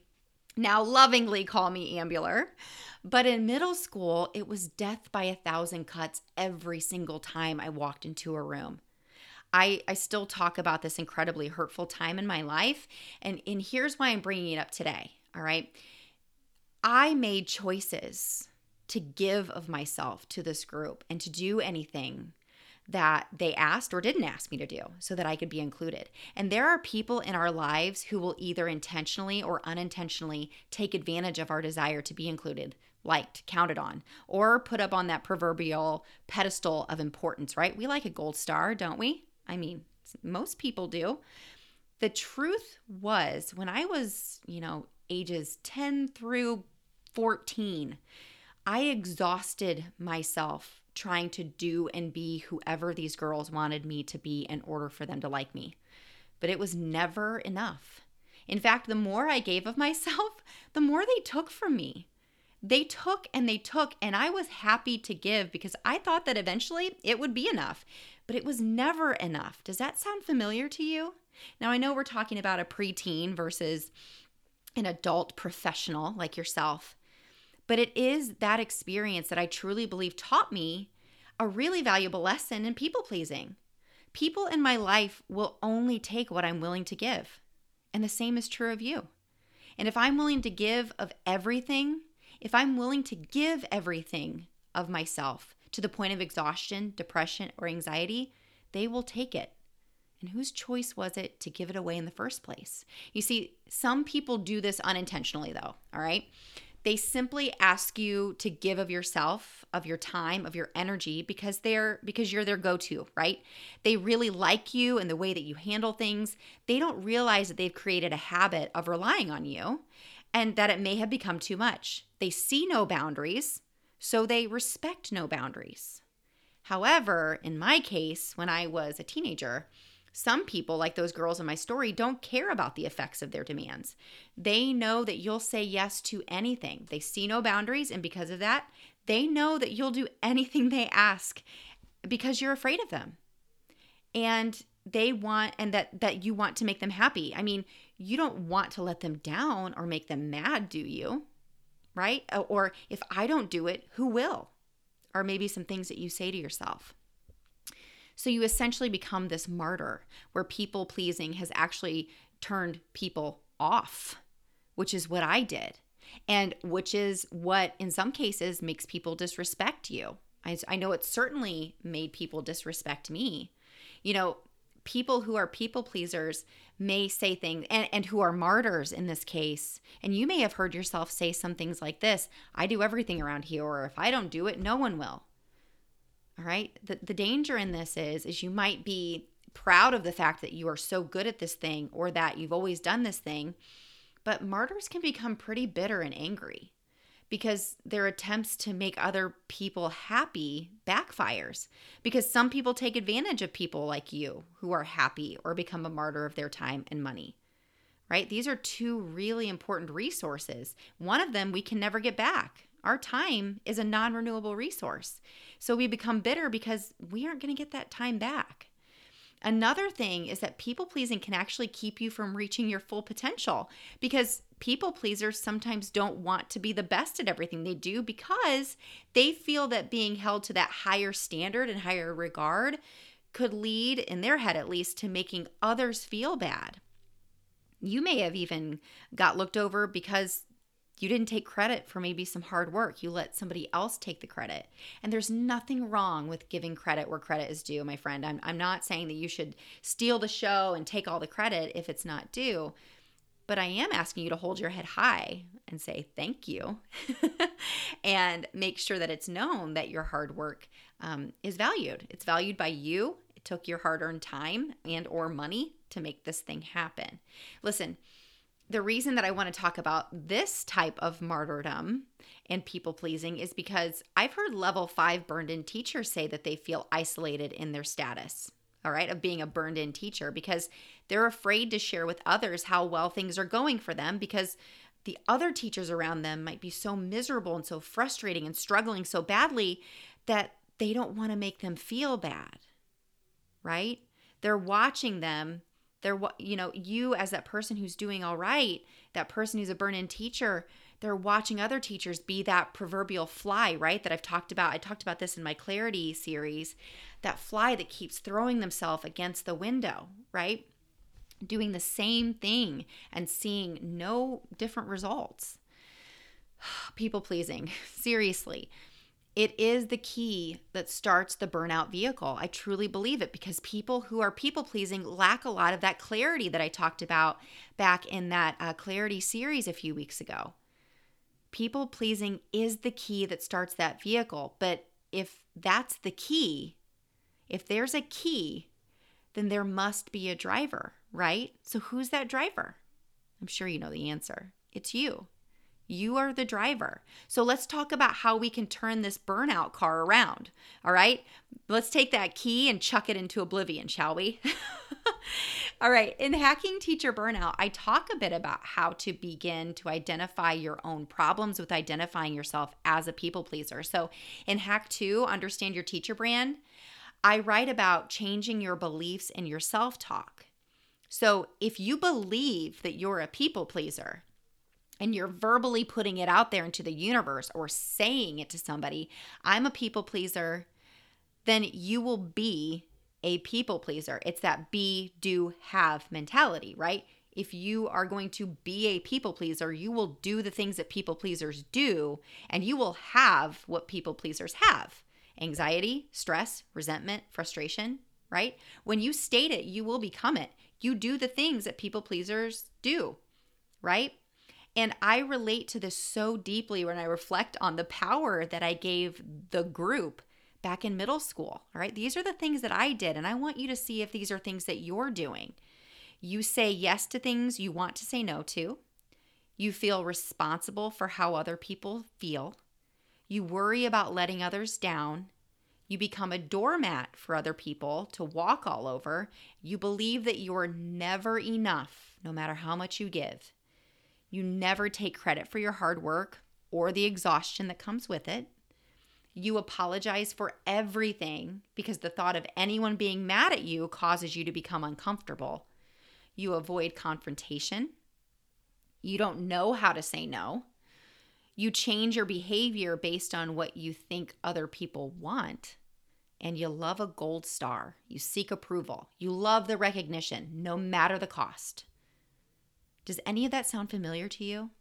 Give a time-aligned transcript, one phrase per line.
[0.57, 2.48] now lovingly call me Ambular.
[3.06, 7.69] But in middle school, it was death by a thousand cuts every single time I
[7.69, 8.81] walked into a room.
[9.54, 12.88] I, I still talk about this incredibly hurtful time in my life.
[13.22, 15.12] And, and here's why I'm bringing it up today.
[15.36, 15.70] All right.
[16.84, 18.50] I made choices
[18.90, 22.34] to give of myself to this group and to do anything
[22.90, 26.10] that they asked or didn't ask me to do so that I could be included.
[26.36, 31.40] And there are people in our lives who will either intentionally or unintentionally take advantage
[31.40, 32.76] of our desire to be included,
[33.06, 37.78] liked, counted on, or put up on that proverbial pedestal of importance, right?
[37.78, 39.24] We like a gold star, don't we?
[39.48, 39.86] I mean,
[40.22, 41.19] most people do.
[42.00, 46.63] The truth was, when I was, you know, ages 10 through
[47.13, 47.98] 14,
[48.66, 54.42] I exhausted myself trying to do and be whoever these girls wanted me to be
[54.44, 55.75] in order for them to like me.
[56.39, 58.01] But it was never enough.
[58.48, 62.08] In fact, the more I gave of myself, the more they took from me.
[62.62, 66.38] They took and they took, and I was happy to give because I thought that
[66.38, 67.86] eventually it would be enough
[68.27, 69.63] but it was never enough.
[69.63, 71.15] Does that sound familiar to you?
[71.60, 73.92] Now, I know we're talking about a preteen versus
[74.75, 76.96] an adult professional like yourself,
[77.68, 80.89] but it is that experience that I truly believe taught me
[81.39, 83.56] a really valuable lesson in people pleasing.
[84.13, 87.42] People in my life will only take what I'm willing to give.
[87.94, 89.08] And the same is true of you.
[89.77, 92.01] And if I'm willing to give of everything,
[92.39, 97.68] if I'm willing to give everything of myself, to the point of exhaustion, depression, or
[97.68, 98.34] anxiety,
[98.72, 99.51] they will take it.
[100.22, 102.86] And whose choice was it to give it away in the first place?
[103.12, 106.24] You see, some people do this unintentionally, though, all right?
[106.84, 111.60] They simply ask you to give of yourself, of your time, of your energy because
[111.60, 113.39] they're because you're their go-to, right?
[113.84, 116.36] They really like you and the way that you handle things.
[116.68, 119.82] They don't realize that they've created a habit of relying on you
[120.34, 122.06] and that it may have become too much.
[122.20, 123.62] They see no boundaries
[124.05, 126.01] so they respect no boundaries.
[126.63, 129.67] However, in my case, when I was a teenager,
[130.12, 133.45] some people, like those girls in my story, don't care about the effects of their
[133.45, 133.95] demands.
[134.38, 136.88] They know that you'll say yes to anything.
[136.89, 138.65] They see no boundaries, and because of that,
[139.05, 141.41] they know that you'll do anything they ask
[142.05, 143.17] because you're afraid of them.
[144.13, 147.33] and they want and that that you want to make them happy.
[147.36, 147.63] I mean,
[147.98, 151.24] you don't want to let them down or make them mad, do you?
[151.96, 152.24] Right?
[152.48, 154.50] Or if I don't do it, who will?
[155.14, 156.94] Or maybe some things that you say to yourself.
[158.16, 162.10] So you essentially become this martyr where people pleasing has actually
[162.42, 164.16] turned people off,
[164.76, 165.80] which is what I did.
[166.28, 170.18] And which is what, in some cases, makes people disrespect you.
[170.46, 173.52] I, I know it certainly made people disrespect me.
[174.04, 174.38] You know,
[174.84, 176.46] people who are people pleasers
[176.80, 179.80] may say things and, and who are martyrs in this case.
[180.02, 183.46] And you may have heard yourself say some things like this i do everything around
[183.46, 185.24] here or if i don't do it no one will.
[186.40, 186.78] All right?
[186.84, 190.54] The, the danger in this is is you might be proud of the fact that
[190.54, 193.54] you are so good at this thing or that you've always done this thing
[194.24, 196.72] but martyrs can become pretty bitter and angry
[197.34, 201.68] because their attempts to make other people happy backfires.
[202.04, 205.90] Because some people take advantage of people like you who are happy or become a
[205.90, 207.36] martyr of their time and money
[208.08, 208.30] right?
[208.30, 210.75] These are two really important resources.
[211.00, 212.68] One of them we can never get back.
[212.84, 215.20] Our time is a non-renewable resource.
[215.58, 218.68] So we become bitter because we aren't going to get that time back.
[219.42, 223.70] Another thing is that people pleasing can actually keep you from reaching your full potential
[224.00, 228.77] because people pleasers sometimes don't want to be the best at everything they do because
[229.12, 232.77] they feel that being held to that higher standard and higher regard
[233.34, 236.79] could lead, in their head at least, to making others feel bad.
[237.82, 238.79] You may have even
[239.13, 240.43] got looked over because
[240.98, 243.03] you didn't take credit for maybe some hard work.
[243.03, 244.67] You let somebody else take the credit.
[245.03, 248.25] And there's nothing wrong with giving credit where credit is due, my friend.
[248.25, 251.74] I'm, I'm not saying that you should steal the show and take all the credit
[251.75, 252.72] if it's not due.
[253.46, 256.80] But I am asking you to hold your head high and say thank you
[258.04, 260.68] and make sure that it's known that your hard work
[261.02, 262.08] um, is valued.
[262.10, 263.18] It's valued by you.
[263.36, 267.20] It took your hard-earned time and or money to make this thing happen.
[267.62, 267.98] Listen,
[268.70, 272.04] the reason that I want to talk about this type of martyrdom
[272.50, 276.56] and people pleasing is because I've heard level five burned in teachers say that they
[276.56, 278.52] feel isolated in their status,
[278.84, 280.70] all right, of being a burned in teacher because
[281.07, 284.57] they're afraid to share with others how well things are going for them because
[285.03, 289.22] the other teachers around them might be so miserable and so frustrating and struggling so
[289.22, 289.81] badly
[290.25, 292.60] that they don't want to make them feel bad,
[293.63, 294.00] right?
[294.41, 295.62] They're watching them
[296.03, 298.81] they're you know, you as that person who's doing all right,
[299.13, 300.67] that person who's a burn-in teacher,
[301.00, 304.03] they're watching other teachers be that proverbial fly, right?
[304.03, 304.74] That I've talked about.
[304.74, 306.75] I talked about this in my clarity series.
[307.24, 310.65] That fly that keeps throwing themselves against the window, right?
[311.46, 315.58] Doing the same thing and seeing no different results.
[316.96, 317.70] People pleasing.
[317.94, 318.70] Seriously
[319.36, 322.38] it is the key that starts the burnout vehicle.
[322.40, 325.98] I truly believe it because people who are people pleasing lack a lot of that
[325.98, 327.38] clarity that I talked about
[327.76, 330.54] back in that uh, clarity series a few weeks ago.
[331.50, 334.56] People pleasing is the key that starts that vehicle.
[334.60, 336.76] But if that's the key,
[337.50, 338.68] if there's a key,
[339.34, 341.51] then there must be a driver, right?
[341.62, 342.75] So who's that driver?
[343.39, 344.51] I'm sure you know the answer.
[344.74, 345.27] It's you.
[345.88, 347.01] You are the driver.
[347.27, 350.50] So let's talk about how we can turn this burnout car around.
[350.84, 351.24] All right.
[351.67, 354.39] Let's take that key and chuck it into oblivion, shall we?
[355.82, 356.15] All right.
[356.17, 360.79] In Hacking Teacher Burnout, I talk a bit about how to begin to identify your
[360.84, 363.84] own problems with identifying yourself as a people pleaser.
[363.84, 364.10] So
[364.48, 366.58] in Hack 2, Understand Your Teacher Brand,
[367.24, 370.46] I write about changing your beliefs and your self talk.
[371.13, 374.24] So if you believe that you're a people pleaser,
[375.00, 379.12] and you're verbally putting it out there into the universe or saying it to somebody,
[379.43, 380.65] I'm a people pleaser,
[381.46, 382.86] then you will be
[383.22, 384.22] a people pleaser.
[384.25, 387.05] It's that be, do, have mentality, right?
[387.32, 390.89] If you are going to be a people pleaser, you will do the things that
[390.89, 395.03] people pleasers do, and you will have what people pleasers have
[395.39, 398.00] anxiety, stress, resentment, frustration,
[398.32, 398.58] right?
[398.84, 400.50] When you state it, you will become it.
[400.84, 403.16] You do the things that people pleasers do,
[403.82, 404.12] right?
[404.75, 408.74] And I relate to this so deeply when I reflect on the power that I
[408.74, 410.22] gave the group
[410.62, 411.63] back in middle school.
[411.74, 411.96] Right.
[411.96, 413.16] These are the things that I did.
[413.16, 415.54] And I want you to see if these are things that you're doing.
[416.20, 418.80] You say yes to things you want to say no to.
[419.56, 422.58] You feel responsible for how other people feel.
[423.30, 425.28] You worry about letting others down.
[425.88, 429.30] You become a doormat for other people to walk all over.
[429.62, 433.54] You believe that you're never enough, no matter how much you give.
[434.30, 436.40] You never take credit for your hard work
[436.72, 438.48] or the exhaustion that comes with it.
[439.36, 444.44] You apologize for everything because the thought of anyone being mad at you causes you
[444.44, 445.66] to become uncomfortable.
[446.36, 447.90] You avoid confrontation.
[449.02, 450.63] You don't know how to say no.
[451.55, 455.77] You change your behavior based on what you think other people want.
[456.41, 457.95] And you love a gold star.
[458.07, 459.10] You seek approval.
[459.17, 461.86] You love the recognition, no matter the cost.
[463.05, 464.72] Does any of that sound familiar to you?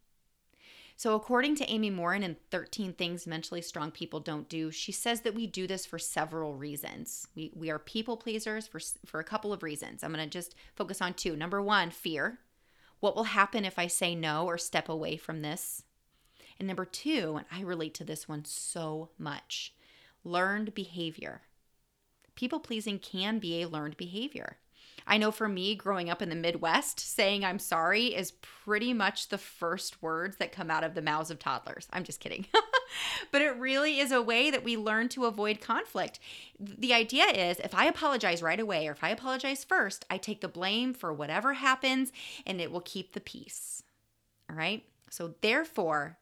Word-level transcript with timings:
So, 0.97 1.15
according 1.15 1.57
to 1.57 1.71
Amy 1.71 1.91
Morin 1.91 2.23
in 2.23 2.37
13 2.51 2.93
Things 2.93 3.27
Mentally 3.27 3.63
Strong 3.63 3.93
People 3.93 4.21
Don't 4.21 4.49
Do, 4.49 4.71
she 4.71 4.93
says 4.93 5.23
that 5.23 5.35
we 5.35 5.47
do 5.47 5.67
this 5.67 5.87
for 5.87 5.99
several 5.99 6.55
reasons. 6.55 7.27
We, 7.35 7.53
we 7.55 7.71
are 7.71 7.79
people 7.79 8.17
pleasers 8.17 8.67
for, 8.67 8.81
for 9.07 9.19
a 9.19 9.25
couple 9.25 9.53
of 9.53 9.63
reasons. 9.63 10.05
I'm 10.05 10.13
going 10.13 10.25
to 10.25 10.31
just 10.31 10.55
focus 10.77 11.01
on 11.01 11.15
two. 11.15 11.35
Number 11.35 11.63
one, 11.63 11.91
fear. 11.91 12.39
What 13.01 13.17
will 13.17 13.25
happen 13.25 13.65
if 13.65 13.79
I 13.79 13.89
say 13.89 14.15
no 14.15 14.47
or 14.47 14.59
step 14.59 14.89
away 14.89 15.17
from 15.17 15.43
this? 15.43 15.83
And 16.63 16.69
number 16.69 16.85
two, 16.85 17.35
and 17.39 17.47
I 17.51 17.67
relate 17.67 17.93
to 17.95 18.05
this 18.05 18.29
one 18.29 18.45
so 18.45 19.09
much 19.19 19.75
learned 20.23 20.75
behavior. 20.75 21.41
People 22.37 22.61
pleasing 22.61 23.01
can 23.01 23.41
be 23.41 23.61
a 23.61 23.69
learned 23.69 23.97
behavior. 23.97 24.59
I 25.05 25.19
know 25.19 25.33
for 25.33 25.49
me, 25.49 25.75
growing 25.75 26.09
up 26.09 26.23
in 26.23 26.29
the 26.29 26.37
Midwest, 26.37 27.01
saying 27.01 27.45
I'm 27.45 27.59
sorry 27.59 28.15
is 28.15 28.31
pretty 28.31 28.93
much 28.93 29.27
the 29.27 29.39
first 29.39 30.01
words 30.05 30.37
that 30.37 30.53
come 30.53 30.71
out 30.71 30.85
of 30.85 30.95
the 30.95 31.03
mouths 31.03 31.33
of 31.33 31.41
toddlers. 31.41 31.89
I'm 31.93 32.05
just 32.05 32.21
kidding. 32.21 32.47
but 33.33 33.43
it 33.43 33.57
really 33.57 33.99
is 33.99 34.13
a 34.13 34.23
way 34.23 34.53
that 34.53 34.63
we 34.63 34.77
learn 34.77 35.09
to 35.09 35.25
avoid 35.25 35.61
conflict. 35.61 36.21
The 36.61 36.95
idea 36.95 37.25
is 37.25 37.59
if 37.59 37.75
I 37.75 37.87
apologize 37.87 38.41
right 38.41 38.61
away 38.61 38.87
or 38.87 38.93
if 38.93 39.03
I 39.03 39.09
apologize 39.09 39.65
first, 39.65 40.05
I 40.09 40.17
take 40.17 40.41
the 40.41 40.47
blame 40.47 40.95
for 40.95 41.13
whatever 41.13 41.55
happens 41.55 42.13
and 42.47 42.61
it 42.61 42.71
will 42.71 42.83
keep 42.83 43.15
the 43.15 43.21
peace. 43.21 43.83
All 44.49 44.55
right? 44.55 44.85
So, 45.11 45.35
therefore, 45.43 46.19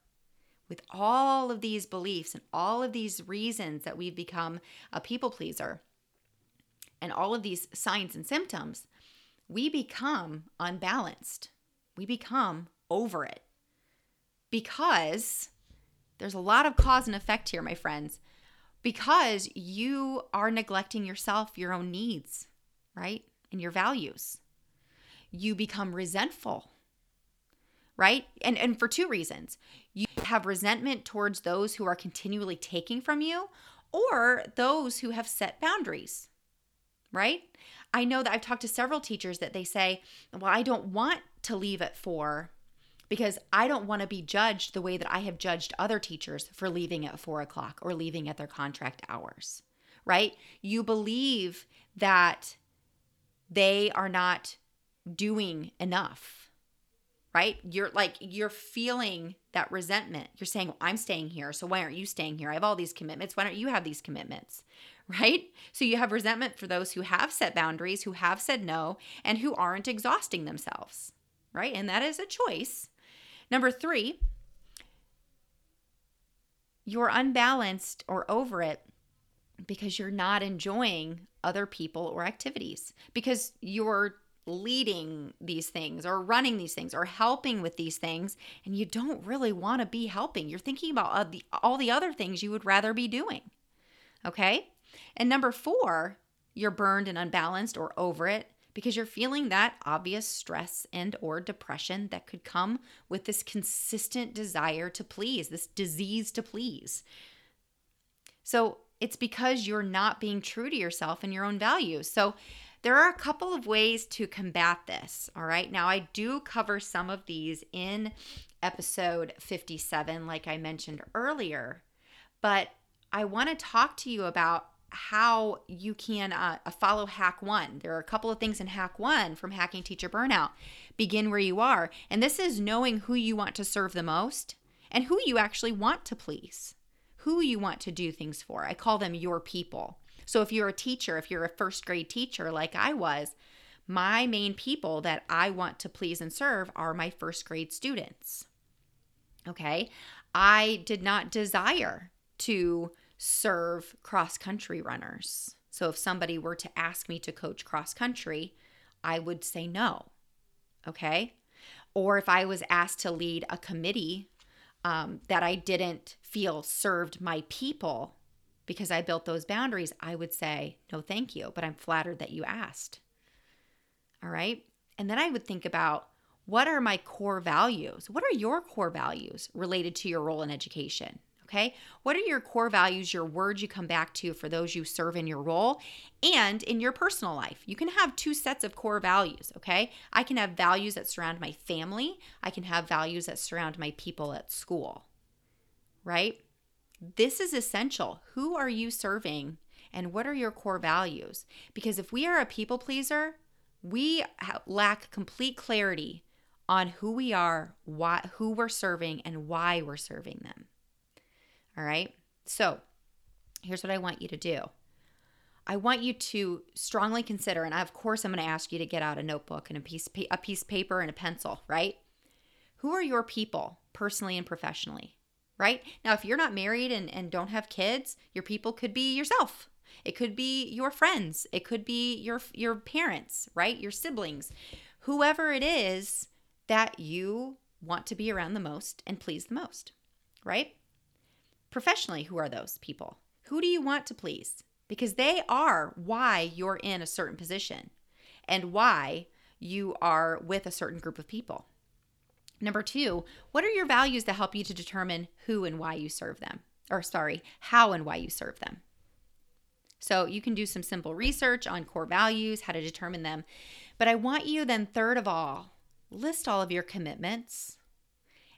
with 0.71 0.81
all 0.91 1.51
of 1.51 1.61
these 1.61 1.85
beliefs 1.85 2.33
and 2.33 2.43
all 2.53 2.83
of 2.83 2.93
these 2.93 3.29
reasons 3.29 3.83
that 3.83 3.99
we've 3.99 4.15
become 4.15 4.61
a 4.93 5.01
people 5.01 5.31
pleaser, 5.31 5.83
and 7.03 7.13
all 7.13 7.35
of 7.35 7.43
these 7.43 7.67
signs 7.75 8.15
and 8.15 8.27
symptoms, 8.27 8.87
we 9.49 9.69
become 9.69 10.45
unbalanced. 10.61 11.51
We 11.97 12.07
become 12.07 12.69
over 12.89 13.25
it. 13.25 13.41
Because 14.51 15.49
there's 16.19 16.35
a 16.35 16.39
lot 16.39 16.67
of 16.67 16.77
cause 16.77 17.07
and 17.07 17.17
effect 17.17 17.49
here, 17.49 17.63
my 17.63 17.75
friends. 17.75 18.21
Because 18.83 19.49
you 19.55 20.23
are 20.33 20.51
neglecting 20.51 21.05
yourself, 21.05 21.57
your 21.57 21.73
own 21.73 21.91
needs, 21.91 22.47
right? 22.95 23.25
And 23.51 23.61
your 23.61 23.71
values. 23.71 24.39
You 25.31 25.55
become 25.55 25.95
resentful, 25.95 26.71
right? 27.97 28.27
And, 28.43 28.57
and 28.57 28.79
for 28.79 28.89
two 28.89 29.09
reasons. 29.09 29.59
You 29.93 30.07
have 30.25 30.47
resentment 30.47 31.05
towards 31.05 31.41
those 31.41 31.75
who 31.75 31.85
are 31.85 31.97
continually 31.97 32.57
taking 32.57 33.01
from 33.01 33.21
you 33.21 33.49
or 33.93 34.45
those 34.55 34.99
who 34.99 35.11
have 35.11 35.27
set 35.27 35.61
boundaries 35.61 36.29
right? 37.13 37.43
I 37.93 38.05
know 38.05 38.23
that 38.23 38.33
I've 38.33 38.41
talked 38.41 38.63
to 38.63 38.69
several 38.69 39.01
teachers 39.01 39.39
that 39.39 39.53
they 39.53 39.65
say, 39.65 40.03
well, 40.33 40.53
I 40.53 40.63
don't 40.63 40.87
want 40.87 41.21
to 41.43 41.57
leave 41.57 41.83
at 41.83 41.97
four 41.97 42.51
because 43.09 43.39
I 43.53 43.67
don't 43.67 43.87
want 43.87 44.03
to 44.03 44.09
be 44.09 44.23
judged 44.23 44.73
the 44.73 44.83
way 44.83 44.97
that 44.97 45.13
I 45.13 45.21
have 45.21 45.39
judged 45.39 45.75
other 45.79 45.99
teachers 45.99 46.49
for 46.55 46.71
leaving 46.71 47.05
at 47.07 47.19
four 47.19 47.41
o'clock 47.41 47.81
or 47.83 47.95
leaving 47.95 48.29
at 48.29 48.37
their 48.37 48.47
contract 48.47 49.03
hours, 49.09 49.63
right? 50.05 50.35
You 50.63 50.85
believe 50.85 51.67
that 51.97 52.57
they 53.51 53.91
are 53.91 54.09
not 54.09 54.57
doing 55.13 55.73
enough, 55.81 56.50
right? 57.35 57.59
You're 57.69 57.91
like, 57.91 58.15
you're 58.21 58.49
feeling 58.49 59.37
that 59.53 59.71
resentment. 59.71 60.29
You're 60.37 60.47
saying, 60.47 60.69
well, 60.69 60.77
I'm 60.81 60.97
staying 60.97 61.31
here. 61.31 61.53
So 61.53 61.67
why 61.67 61.83
aren't 61.83 61.97
you 61.97 62.07
staying 62.07 62.39
here? 62.39 62.51
I 62.51 62.55
have 62.55 62.65
all 62.65 62.77
these 62.77 62.93
commitments. 62.93 63.37
Why 63.37 63.45
don't 63.45 63.57
you 63.57 63.69
have 63.69 63.85
these 63.85 64.03
commitments? 64.03 64.63
right? 65.21 65.45
So 65.73 65.85
you 65.85 65.97
have 65.97 66.13
resentment 66.13 66.59
for 66.59 66.67
those 66.67 66.93
who 66.93 67.01
have 67.03 67.33
set 67.33 67.55
boundaries, 67.55 68.03
who 68.03 68.13
have 68.13 68.41
said 68.41 68.65
no, 68.65 68.99
and 69.25 69.39
who 69.39 69.55
aren't 69.55 69.89
exhausting 69.89 70.45
themselves, 70.45 71.13
right? 71.53 71.75
And 71.75 71.89
that 71.89 72.03
is 72.03 72.19
a 72.19 72.27
choice. 72.27 72.89
Number 73.51 73.71
three, 73.71 74.21
you're 76.85 77.11
unbalanced 77.13 78.05
or 78.09 78.31
over 78.31 78.63
it 78.63 78.81
because 79.67 79.99
you're 79.99 80.11
not 80.11 80.43
enjoying 80.43 81.27
other 81.43 81.67
people 81.67 82.07
or 82.07 82.25
activities, 82.25 82.93
because 83.13 83.53
you're 83.61 84.17
leading 84.47 85.33
these 85.41 85.69
things 85.69 86.05
or 86.05 86.21
running 86.21 86.57
these 86.57 86.75
things 86.75 86.95
or 86.95 87.05
helping 87.05 87.63
with 87.63 87.77
these 87.77 87.99
things 87.99 88.37
and 88.65 88.75
you 88.75 88.85
don't 88.85 89.25
really 89.25 89.53
want 89.53 89.81
to 89.81 89.87
be 89.87 90.07
helping 90.07 90.49
you're 90.49 90.59
thinking 90.59 90.91
about 90.91 91.35
all 91.63 91.77
the, 91.77 91.91
other 91.91 92.13
things 92.13 92.43
you 92.43 92.51
would 92.51 92.65
rather 92.65 92.93
be 92.95 93.07
doing 93.07 93.43
okay 94.25 94.71
and 95.17 95.29
number 95.29 95.53
four, 95.53 96.19
you're 96.55 96.71
burned 96.71 97.09
and 97.09 97.19
unbalanced 97.19 97.77
or 97.77 97.93
over 97.97 98.27
it 98.27 98.51
because 98.75 98.97
you're 98.97 99.07
feeling 99.07 99.49
that 99.49 99.75
obvious 99.85 100.27
stress 100.27 100.87
and 100.93 101.17
or 101.21 101.41
depression 101.41 102.09
that 102.11 102.27
could 102.27 102.45
come 102.45 102.81
with 103.09 103.25
this 103.25 103.43
consistent 103.43 104.35
desire 104.35 104.89
to 104.91 105.05
please, 105.05 105.49
this 105.49 105.67
disease 105.67 106.31
to 106.33 106.43
please. 106.43 107.03
So, 108.43 108.79
it's 109.01 109.17
because 109.17 109.67
you're 109.67 109.83
not 109.83 110.21
being 110.21 110.43
true 110.43 110.69
to 110.69 110.77
yourself 110.77 111.25
and 111.25 111.33
your 111.33 111.45
own 111.45 111.59
values. 111.59 112.11
So, 112.11 112.35
there 112.83 112.97
are 112.97 113.11
a 113.11 113.15
couple 113.15 113.53
of 113.53 113.67
ways 113.67 114.07
to 114.07 114.27
combat 114.27 114.81
this. 114.87 115.29
All 115.37 115.45
right. 115.45 115.71
Now, 115.71 115.89
I 115.89 116.09
do 116.13 116.41
cover 116.41 116.81
some 116.81 117.11
of 117.11 117.27
these 117.27 117.63
in 117.73 118.13
episode 118.63 119.35
57, 119.39 120.27
like 120.27 120.47
I 120.47 120.57
mentioned 120.57 121.03
earlier, 121.15 121.83
but 122.41 122.69
I 123.13 123.25
want 123.25 123.49
to 123.51 123.55
talk 123.55 123.97
to 123.99 124.11
you 124.11 124.25
about 124.25 124.67
how 124.91 125.61
you 125.67 125.95
can 125.95 126.33
uh, 126.33 126.59
follow 126.81 127.07
hack 127.07 127.41
one 127.43 127.79
there 127.81 127.95
are 127.95 128.01
a 128.01 128.05
couple 128.05 128.29
of 128.29 128.41
things 128.41 128.61
in 128.61 128.67
hack 128.67 128.99
one 128.99 129.37
from 129.37 129.53
hacking 129.53 129.85
teacher 129.85 130.09
burnout 130.09 130.51
begin 130.97 131.31
where 131.31 131.39
you 131.39 131.61
are 131.61 131.91
and 132.11 132.21
this 132.21 132.41
is 132.41 132.59
knowing 132.59 132.99
who 132.99 133.15
you 133.15 133.37
want 133.37 133.55
to 133.55 133.65
serve 133.65 133.93
the 133.93 134.03
most 134.03 134.57
and 134.91 135.05
who 135.05 135.19
you 135.25 135.39
actually 135.39 135.71
want 135.71 136.05
to 136.05 136.17
please 136.17 136.75
who 137.19 137.41
you 137.41 137.57
want 137.57 137.79
to 137.79 137.93
do 137.93 138.11
things 138.11 138.43
for 138.43 138.65
i 138.65 138.75
call 138.75 138.99
them 138.99 139.15
your 139.15 139.39
people 139.39 139.99
so 140.31 140.43
if 140.43 140.53
you're 140.53 140.69
a 140.69 140.73
teacher 140.73 141.19
if 141.19 141.31
you're 141.31 141.45
a 141.45 141.49
first 141.49 141.85
grade 141.85 142.09
teacher 142.09 142.51
like 142.51 142.75
i 142.75 142.93
was 142.93 143.35
my 143.87 144.27
main 144.27 144.55
people 144.55 145.01
that 145.01 145.25
i 145.29 145.51
want 145.51 145.79
to 145.79 145.89
please 145.89 146.21
and 146.21 146.33
serve 146.33 146.71
are 146.77 146.95
my 146.95 147.11
first 147.11 147.45
grade 147.45 147.73
students 147.73 148.47
okay 149.47 149.89
i 150.35 150.83
did 150.85 151.03
not 151.03 151.31
desire 151.31 152.11
to 152.39 152.91
serve 153.23 153.95
cross 154.03 154.39
country 154.39 154.81
runners. 154.81 155.55
So 155.71 155.91
if 155.91 155.99
somebody 155.99 156.39
were 156.39 156.57
to 156.57 156.71
ask 156.75 157.07
me 157.07 157.19
to 157.21 157.31
coach 157.31 157.67
cross 157.67 157.93
country, 157.93 158.55
I 159.05 159.19
would 159.19 159.45
say 159.45 159.67
no. 159.67 160.07
Okay. 160.89 161.35
Or 161.93 162.17
if 162.17 162.31
I 162.31 162.47
was 162.47 162.63
asked 162.71 163.01
to 163.01 163.11
lead 163.11 163.45
a 163.51 163.59
committee 163.59 164.31
um, 164.87 165.21
that 165.29 165.43
I 165.43 165.55
didn't 165.55 166.17
feel 166.23 166.63
served 166.63 167.21
my 167.21 167.45
people 167.51 168.17
because 168.71 168.93
I 168.93 169.03
built 169.03 169.25
those 169.25 169.45
boundaries, 169.45 169.93
I 169.99 170.15
would 170.15 170.33
say, 170.33 170.77
no, 170.93 171.01
thank 171.01 171.35
you, 171.35 171.51
but 171.57 171.65
I'm 171.65 171.75
flattered 171.75 172.21
that 172.21 172.31
you 172.31 172.45
asked. 172.45 173.01
All 174.23 174.31
right. 174.31 174.65
And 174.97 175.11
then 175.11 175.19
I 175.19 175.29
would 175.29 175.45
think 175.45 175.65
about 175.65 176.07
what 176.45 176.69
are 176.69 176.81
my 176.81 176.97
core 176.99 177.41
values? 177.41 178.09
What 178.09 178.23
are 178.23 178.39
your 178.39 178.61
core 178.61 178.91
values 178.91 179.49
related 179.55 179.97
to 179.97 180.09
your 180.09 180.23
role 180.23 180.43
in 180.43 180.53
education? 180.53 181.19
Okay. 181.47 181.75
What 182.05 182.15
are 182.15 182.21
your 182.21 182.41
core 182.41 182.71
values, 182.71 183.13
your 183.13 183.25
words 183.25 183.61
you 183.61 183.67
come 183.67 183.89
back 183.89 184.15
to 184.15 184.35
for 184.35 184.49
those 184.49 184.77
you 184.77 184.85
serve 184.85 185.17
in 185.17 185.27
your 185.27 185.43
role 185.43 185.81
and 186.23 186.63
in 186.63 186.79
your 186.79 186.93
personal 186.93 187.35
life? 187.35 187.65
You 187.67 187.75
can 187.75 187.89
have 187.89 188.15
two 188.15 188.35
sets 188.35 188.63
of 188.63 188.77
core 188.77 189.01
values. 189.01 189.53
Okay. 189.57 189.91
I 190.13 190.23
can 190.23 190.37
have 190.37 190.51
values 190.51 190.95
that 190.95 191.09
surround 191.09 191.41
my 191.41 191.51
family, 191.51 192.21
I 192.41 192.51
can 192.51 192.63
have 192.63 192.87
values 192.87 193.27
that 193.27 193.41
surround 193.41 193.81
my 193.81 193.95
people 193.97 194.33
at 194.33 194.53
school. 194.53 195.07
Right. 196.05 196.39
This 197.01 197.41
is 197.41 197.55
essential. 197.55 198.23
Who 198.35 198.57
are 198.57 198.69
you 198.69 198.91
serving 198.91 199.59
and 199.93 200.13
what 200.13 200.27
are 200.27 200.35
your 200.35 200.51
core 200.51 200.79
values? 200.79 201.47
Because 201.75 201.99
if 201.99 202.13
we 202.13 202.27
are 202.27 202.39
a 202.39 202.47
people 202.47 202.79
pleaser, 202.79 203.37
we 203.83 204.23
lack 204.67 205.11
complete 205.11 205.57
clarity 205.57 206.25
on 206.69 206.89
who 206.89 207.11
we 207.11 207.33
are, 207.33 207.75
why, 207.85 208.29
who 208.35 208.51
we're 208.51 208.69
serving, 208.69 209.23
and 209.23 209.49
why 209.49 209.83
we're 209.83 209.97
serving 209.97 210.41
them. 210.43 210.67
All 211.77 211.85
right. 211.85 212.15
So 212.47 212.81
here's 213.63 213.83
what 213.83 213.91
I 213.91 213.99
want 213.99 214.23
you 214.23 214.29
to 214.29 214.37
do. 214.37 214.71
I 215.67 215.77
want 215.77 216.03
you 216.03 216.13
to 216.13 216.63
strongly 216.75 217.23
consider, 217.23 217.65
and 217.65 217.75
of 217.75 217.93
course, 217.93 218.25
I'm 218.25 218.33
going 218.33 218.45
to 218.45 218.49
ask 218.49 218.73
you 218.73 218.79
to 218.79 218.87
get 218.87 219.03
out 219.03 219.19
a 219.19 219.23
notebook 219.23 219.71
and 219.71 219.77
a 219.77 219.81
piece, 219.81 220.09
a 220.31 220.37
piece 220.37 220.63
of 220.63 220.69
paper 220.69 221.01
and 221.01 221.11
a 221.11 221.15
pencil, 221.15 221.63
right? 221.69 221.97
Who 222.77 222.93
are 222.93 223.03
your 223.03 223.23
people, 223.23 223.79
personally 223.93 224.37
and 224.37 224.47
professionally, 224.47 225.17
right? 225.61 225.83
Now, 226.03 226.15
if 226.15 226.25
you're 226.25 226.39
not 226.39 226.55
married 226.55 226.91
and, 226.91 227.13
and 227.15 227.31
don't 227.31 227.49
have 227.49 227.69
kids, 227.69 228.17
your 228.33 228.43
people 228.43 228.73
could 228.73 228.95
be 228.95 229.15
yourself. 229.15 229.69
It 230.07 230.17
could 230.17 230.35
be 230.35 230.67
your 230.71 230.91
friends. 230.91 231.47
It 231.53 231.67
could 231.67 231.85
be 231.85 232.17
your 232.17 232.41
your 232.55 232.77
parents, 232.77 233.47
right? 233.55 233.77
Your 233.77 233.91
siblings. 233.91 234.51
Whoever 235.01 235.53
it 235.53 235.63
is 235.63 236.29
that 236.67 236.99
you 236.99 237.59
want 237.83 238.07
to 238.07 238.15
be 238.15 238.33
around 238.33 238.55
the 238.55 238.61
most 238.61 239.03
and 239.07 239.21
please 239.21 239.47
the 239.47 239.55
most, 239.55 239.93
right? 240.45 240.77
Professionally, 241.69 242.23
who 242.23 242.39
are 242.39 242.49
those 242.49 242.79
people? 242.79 243.19
Who 243.45 243.61
do 243.61 243.67
you 243.67 243.83
want 243.83 244.07
to 244.07 244.15
please? 244.15 244.65
Because 244.89 245.15
they 245.15 245.43
are 245.47 245.93
why 245.95 246.51
you're 246.55 246.81
in 246.83 247.03
a 247.03 247.07
certain 247.07 247.37
position 247.37 247.91
and 248.49 248.73
why 248.73 249.27
you 249.59 249.95
are 250.01 250.41
with 250.43 250.65
a 250.65 250.71
certain 250.71 251.01
group 251.01 251.19
of 251.19 251.29
people. 251.29 251.67
Number 252.61 252.83
two, 252.83 253.25
what 253.53 253.65
are 253.65 253.71
your 253.71 253.87
values 253.87 254.25
that 254.25 254.35
help 254.35 254.55
you 254.55 254.65
to 254.65 254.75
determine 254.75 255.29
who 255.47 255.65
and 255.65 255.79
why 255.79 255.95
you 255.95 256.09
serve 256.09 256.41
them? 256.41 256.61
Or, 256.91 257.03
sorry, 257.03 257.43
how 257.61 257.93
and 257.93 258.05
why 258.05 258.17
you 258.17 258.29
serve 258.29 258.59
them. 258.61 258.79
So, 259.99 260.27
you 260.27 260.41
can 260.41 260.55
do 260.55 260.67
some 260.67 260.83
simple 260.83 261.15
research 261.15 261.67
on 261.67 261.85
core 261.85 262.07
values, 262.07 262.63
how 262.63 262.73
to 262.73 262.81
determine 262.81 263.23
them. 263.23 263.45
But 263.99 264.09
I 264.09 264.15
want 264.15 264.47
you 264.47 264.65
then, 264.65 264.87
third 264.87 265.19
of 265.19 265.29
all, 265.29 265.75
list 266.11 266.49
all 266.49 266.63
of 266.63 266.73
your 266.73 266.83
commitments. 266.83 267.77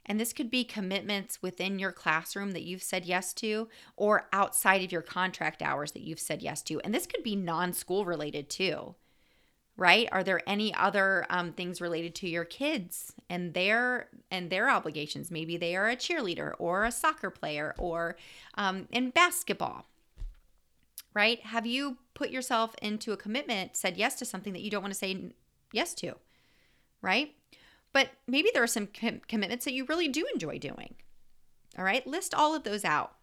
And 0.05 0.19
this 0.19 0.33
could 0.33 0.49
be 0.49 0.65
commitments 0.65 1.41
within 1.41 1.79
your 1.79 1.91
classroom 1.91 2.51
that 2.51 2.63
you've 2.63 2.83
said 2.83 3.05
yes 3.05 3.33
to, 3.35 3.69
or 3.95 4.27
outside 4.33 4.83
of 4.83 4.91
your 4.91 5.01
contract 5.01 5.61
hours 5.61 5.93
that 5.93 6.01
you've 6.01 6.19
said 6.19 6.41
yes 6.41 6.61
to. 6.63 6.79
And 6.81 6.93
this 6.93 7.05
could 7.05 7.23
be 7.23 7.35
non 7.35 7.71
school 7.71 8.03
related 8.03 8.49
too 8.49 8.95
right? 9.75 10.07
Are 10.11 10.23
there 10.23 10.41
any 10.47 10.73
other 10.75 11.25
um, 11.29 11.53
things 11.53 11.81
related 11.81 12.13
to 12.15 12.29
your 12.29 12.45
kids 12.45 13.13
and 13.29 13.53
their 13.53 14.09
and 14.29 14.49
their 14.49 14.69
obligations? 14.69 15.31
Maybe 15.31 15.57
they 15.57 15.75
are 15.75 15.89
a 15.89 15.95
cheerleader 15.95 16.53
or 16.59 16.85
a 16.85 16.91
soccer 16.91 17.29
player 17.29 17.73
or 17.77 18.15
um, 18.55 18.87
in 18.91 19.09
basketball 19.09 19.85
right? 21.15 21.41
Have 21.45 21.67
you 21.67 21.97
put 22.15 22.31
yourself 22.31 22.75
into 22.81 23.11
a 23.11 23.17
commitment 23.17 23.77
said 23.77 23.97
yes 23.97 24.15
to 24.15 24.25
something 24.25 24.51
that 24.53 24.63
you 24.63 24.71
don't 24.71 24.81
want 24.81 24.93
to 24.93 24.99
say 24.99 25.31
yes 25.71 25.93
to 25.95 26.15
right? 27.01 27.33
But 27.91 28.09
maybe 28.27 28.49
there 28.51 28.63
are 28.63 28.67
some 28.67 28.87
com- 28.87 29.21
commitments 29.27 29.65
that 29.65 29.73
you 29.73 29.85
really 29.85 30.07
do 30.07 30.25
enjoy 30.33 30.57
doing 30.57 30.95
all 31.77 31.83
right? 31.83 32.05
List 32.05 32.33
all 32.33 32.55
of 32.55 32.63
those 32.63 32.85
out 32.85 33.13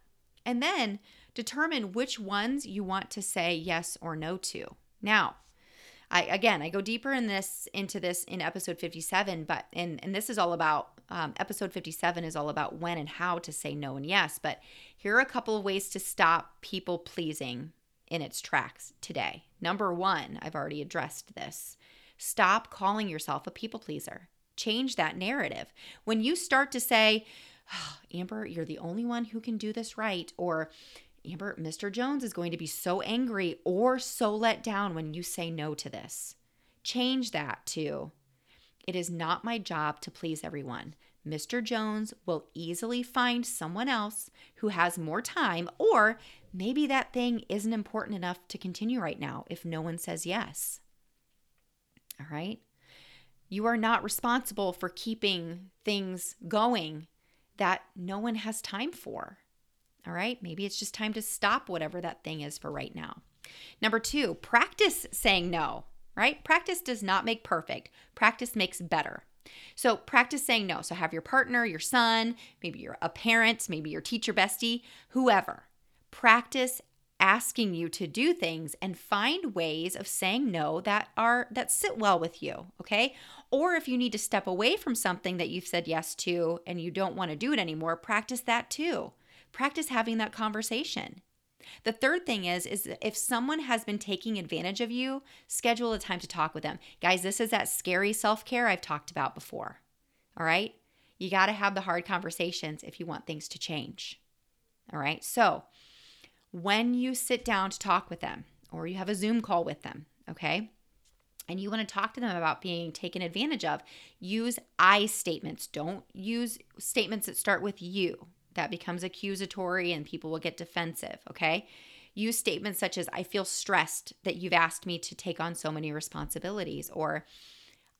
and 0.45 0.61
then 0.61 0.99
determine 1.33 1.93
which 1.93 2.19
ones 2.19 2.65
you 2.65 2.83
want 2.83 3.09
to 3.11 3.21
say 3.21 3.55
yes 3.55 3.97
or 4.01 4.15
no 4.15 4.37
to. 4.37 4.75
Now 5.01 5.35
I 6.11 6.23
again 6.23 6.61
I 6.61 6.69
go 6.69 6.81
deeper 6.81 7.13
in 7.13 7.27
this 7.27 7.67
into 7.73 7.99
this 7.99 8.23
in 8.25 8.41
episode 8.41 8.77
57, 8.77 9.45
but 9.45 9.65
and 9.73 10.03
and 10.03 10.13
this 10.13 10.29
is 10.29 10.37
all 10.37 10.53
about 10.53 10.89
um, 11.09 11.33
episode 11.37 11.73
57 11.73 12.23
is 12.23 12.35
all 12.35 12.49
about 12.49 12.79
when 12.79 12.97
and 12.97 13.09
how 13.09 13.39
to 13.39 13.51
say 13.51 13.73
no 13.73 13.95
and 13.95 14.05
yes. 14.05 14.39
But 14.41 14.59
here 14.95 15.15
are 15.15 15.21
a 15.21 15.25
couple 15.25 15.57
of 15.57 15.63
ways 15.63 15.89
to 15.89 15.99
stop 15.99 16.61
people 16.61 16.99
pleasing 16.99 17.71
in 18.07 18.21
its 18.21 18.41
tracks 18.41 18.93
today. 19.01 19.43
Number 19.61 19.93
one, 19.93 20.37
I've 20.41 20.55
already 20.55 20.81
addressed 20.81 21.33
this. 21.35 21.77
Stop 22.17 22.69
calling 22.69 23.07
yourself 23.07 23.47
a 23.47 23.51
people 23.51 23.79
pleaser. 23.79 24.27
Change 24.57 24.95
that 24.97 25.17
narrative. 25.17 25.73
When 26.03 26.21
you 26.21 26.35
start 26.35 26.71
to 26.73 26.79
say, 26.79 27.25
oh, 27.73 27.97
Amber, 28.13 28.45
you're 28.45 28.65
the 28.65 28.79
only 28.79 29.05
one 29.05 29.25
who 29.25 29.39
can 29.39 29.57
do 29.57 29.73
this 29.73 29.97
right, 29.97 30.31
or 30.37 30.69
Amber, 31.29 31.55
Mr. 31.59 31.91
Jones 31.91 32.23
is 32.23 32.33
going 32.33 32.51
to 32.51 32.57
be 32.57 32.67
so 32.67 33.01
angry 33.01 33.59
or 33.63 33.99
so 33.99 34.35
let 34.35 34.63
down 34.63 34.95
when 34.95 35.13
you 35.13 35.23
say 35.23 35.51
no 35.51 35.73
to 35.75 35.89
this. 35.89 36.35
Change 36.83 37.31
that 37.31 37.65
to, 37.67 38.11
it 38.87 38.95
is 38.95 39.09
not 39.09 39.43
my 39.43 39.57
job 39.57 40.01
to 40.01 40.11
please 40.11 40.43
everyone. 40.43 40.95
Mr. 41.27 41.63
Jones 41.63 42.13
will 42.25 42.47
easily 42.53 43.03
find 43.03 43.45
someone 43.45 43.87
else 43.87 44.31
who 44.55 44.69
has 44.69 44.97
more 44.97 45.21
time, 45.21 45.69
or 45.77 46.17
maybe 46.51 46.87
that 46.87 47.13
thing 47.13 47.43
isn't 47.47 47.73
important 47.73 48.15
enough 48.15 48.39
to 48.47 48.57
continue 48.57 48.99
right 48.99 49.19
now 49.19 49.45
if 49.47 49.63
no 49.63 49.81
one 49.81 49.99
says 49.99 50.25
yes. 50.25 50.79
All 52.19 52.25
right? 52.31 52.59
You 53.49 53.65
are 53.67 53.77
not 53.77 54.03
responsible 54.03 54.73
for 54.73 54.89
keeping 54.89 55.69
things 55.85 56.35
going 56.47 57.07
that 57.57 57.81
no 57.95 58.17
one 58.17 58.35
has 58.35 58.61
time 58.61 58.91
for. 58.91 59.37
All 60.05 60.13
right, 60.13 60.41
maybe 60.41 60.65
it's 60.65 60.79
just 60.79 60.93
time 60.93 61.13
to 61.13 61.21
stop 61.21 61.69
whatever 61.69 62.01
that 62.01 62.23
thing 62.23 62.41
is 62.41 62.57
for 62.57 62.71
right 62.71 62.95
now. 62.95 63.21
Number 63.81 63.99
two, 63.99 64.35
practice 64.35 65.05
saying 65.11 65.49
no, 65.49 65.85
right? 66.15 66.43
Practice 66.43 66.81
does 66.81 67.03
not 67.03 67.25
make 67.25 67.43
perfect, 67.43 67.89
practice 68.15 68.55
makes 68.55 68.81
better. 68.81 69.23
So 69.75 69.97
practice 69.97 70.45
saying 70.45 70.67
no. 70.67 70.81
So 70.81 70.95
have 70.95 71.13
your 71.13 71.21
partner, 71.21 71.65
your 71.65 71.79
son, 71.79 72.35
maybe 72.61 72.79
you're 72.79 72.97
a 73.01 73.09
parent, 73.09 73.67
maybe 73.69 73.89
your 73.89 74.01
teacher 74.01 74.33
bestie, 74.33 74.83
whoever. 75.09 75.63
Practice 76.11 76.81
asking 77.19 77.73
you 77.75 77.87
to 77.87 78.07
do 78.07 78.33
things 78.33 78.75
and 78.81 78.97
find 78.97 79.53
ways 79.53 79.95
of 79.95 80.07
saying 80.07 80.49
no 80.49 80.81
that 80.81 81.09
are 81.15 81.47
that 81.51 81.71
sit 81.71 81.97
well 81.97 82.19
with 82.19 82.41
you, 82.41 82.67
okay? 82.79 83.15
Or 83.51 83.73
if 83.73 83.87
you 83.87 83.97
need 83.97 84.11
to 84.13 84.17
step 84.17 84.47
away 84.47 84.75
from 84.75 84.95
something 84.95 85.37
that 85.37 85.49
you've 85.49 85.67
said 85.67 85.87
yes 85.87 86.15
to 86.15 86.59
and 86.65 86.81
you 86.81 86.89
don't 86.89 87.15
want 87.15 87.29
to 87.29 87.37
do 87.37 87.53
it 87.53 87.59
anymore, 87.59 87.95
practice 87.95 88.41
that 88.41 88.69
too 88.69 89.11
practice 89.51 89.89
having 89.89 90.17
that 90.17 90.31
conversation. 90.31 91.21
The 91.83 91.91
third 91.91 92.25
thing 92.25 92.45
is 92.45 92.65
is 92.65 92.89
if 93.01 93.15
someone 93.15 93.59
has 93.59 93.83
been 93.83 93.99
taking 93.99 94.37
advantage 94.37 94.81
of 94.81 94.91
you, 94.91 95.23
schedule 95.47 95.93
a 95.93 95.99
time 95.99 96.19
to 96.19 96.27
talk 96.27 96.53
with 96.53 96.63
them. 96.63 96.79
Guys, 97.01 97.21
this 97.21 97.39
is 97.39 97.49
that 97.51 97.69
scary 97.69 98.13
self-care 98.13 98.67
I've 98.67 98.81
talked 98.81 99.11
about 99.11 99.35
before. 99.35 99.79
All 100.37 100.45
right? 100.45 100.73
You 101.17 101.29
got 101.29 101.47
to 101.47 101.51
have 101.51 101.75
the 101.75 101.81
hard 101.81 102.05
conversations 102.05 102.83
if 102.83 102.99
you 102.99 103.05
want 103.05 103.27
things 103.27 103.47
to 103.49 103.59
change. 103.59 104.19
All 104.91 104.99
right? 104.99 105.23
So, 105.23 105.63
when 106.51 106.93
you 106.93 107.15
sit 107.15 107.45
down 107.45 107.69
to 107.69 107.79
talk 107.79 108.09
with 108.09 108.19
them 108.19 108.45
or 108.71 108.87
you 108.87 108.95
have 108.95 109.09
a 109.09 109.15
Zoom 109.15 109.41
call 109.41 109.63
with 109.63 109.83
them, 109.83 110.05
okay? 110.29 110.71
And 111.47 111.59
you 111.59 111.69
want 111.69 111.87
to 111.87 111.93
talk 111.93 112.13
to 112.13 112.19
them 112.19 112.35
about 112.35 112.61
being 112.61 112.91
taken 112.91 113.21
advantage 113.21 113.65
of, 113.65 113.81
use 114.19 114.59
I 114.79 115.05
statements. 115.05 115.67
Don't 115.67 116.03
use 116.13 116.57
statements 116.77 117.25
that 117.27 117.37
start 117.37 117.61
with 117.61 117.81
you 117.81 118.27
that 118.53 118.71
becomes 118.71 119.03
accusatory 119.03 119.91
and 119.91 120.05
people 120.05 120.31
will 120.31 120.39
get 120.39 120.57
defensive, 120.57 121.19
okay? 121.29 121.67
Use 122.13 122.37
statements 122.37 122.79
such 122.79 122.97
as, 122.97 123.07
I 123.13 123.23
feel 123.23 123.45
stressed 123.45 124.13
that 124.23 124.35
you've 124.35 124.53
asked 124.53 124.85
me 124.85 124.99
to 124.99 125.15
take 125.15 125.39
on 125.39 125.55
so 125.55 125.71
many 125.71 125.91
responsibilities, 125.91 126.89
or 126.93 127.25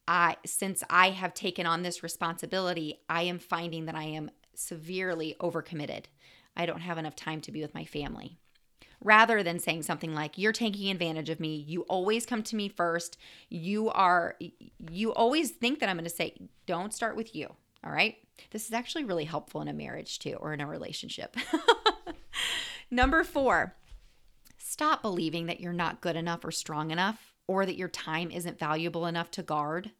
I, 0.07 0.35
since 0.45 0.83
I 0.89 1.11
have 1.11 1.33
taken 1.33 1.65
on 1.65 1.83
this 1.83 2.03
responsibility, 2.03 2.99
I 3.07 3.23
am 3.23 3.39
finding 3.39 3.85
that 3.85 3.95
I 3.95 4.03
am 4.03 4.31
severely 4.53 5.35
overcommitted. 5.39 6.05
I 6.55 6.65
don't 6.65 6.81
have 6.81 6.97
enough 6.97 7.15
time 7.15 7.39
to 7.41 7.51
be 7.51 7.61
with 7.61 7.73
my 7.73 7.85
family. 7.85 8.37
Rather 9.03 9.41
than 9.41 9.57
saying 9.57 9.83
something 9.83 10.13
like, 10.13 10.37
You're 10.37 10.51
taking 10.51 10.91
advantage 10.91 11.29
of 11.29 11.39
me. 11.39 11.55
You 11.55 11.83
always 11.83 12.25
come 12.25 12.43
to 12.43 12.55
me 12.55 12.67
first. 12.67 13.17
You 13.49 13.89
are, 13.89 14.35
you 14.91 15.13
always 15.13 15.51
think 15.51 15.79
that 15.79 15.89
I'm 15.89 15.95
going 15.95 16.03
to 16.03 16.09
say, 16.09 16.35
Don't 16.65 16.93
start 16.93 17.15
with 17.15 17.33
you. 17.33 17.47
All 17.83 17.91
right. 17.91 18.17
This 18.49 18.65
is 18.65 18.73
actually 18.73 19.04
really 19.04 19.25
helpful 19.25 19.62
in 19.62 19.67
a 19.67 19.73
marriage 19.73 20.19
too, 20.19 20.38
or 20.39 20.54
in 20.54 20.62
a 20.62 20.67
relationship. 20.67 21.38
Number 22.91 23.23
four, 23.23 23.75
stop 24.58 25.01
believing 25.01 25.45
that 25.45 25.60
you're 25.60 25.73
not 25.73 26.01
good 26.01 26.15
enough 26.15 26.43
or 26.43 26.51
strong 26.51 26.91
enough, 26.91 27.34
or 27.47 27.65
that 27.65 27.77
your 27.77 27.88
time 27.88 28.32
isn't 28.32 28.60
valuable 28.60 29.06
enough 29.06 29.32
to 29.32 29.43
guard. 29.43 29.91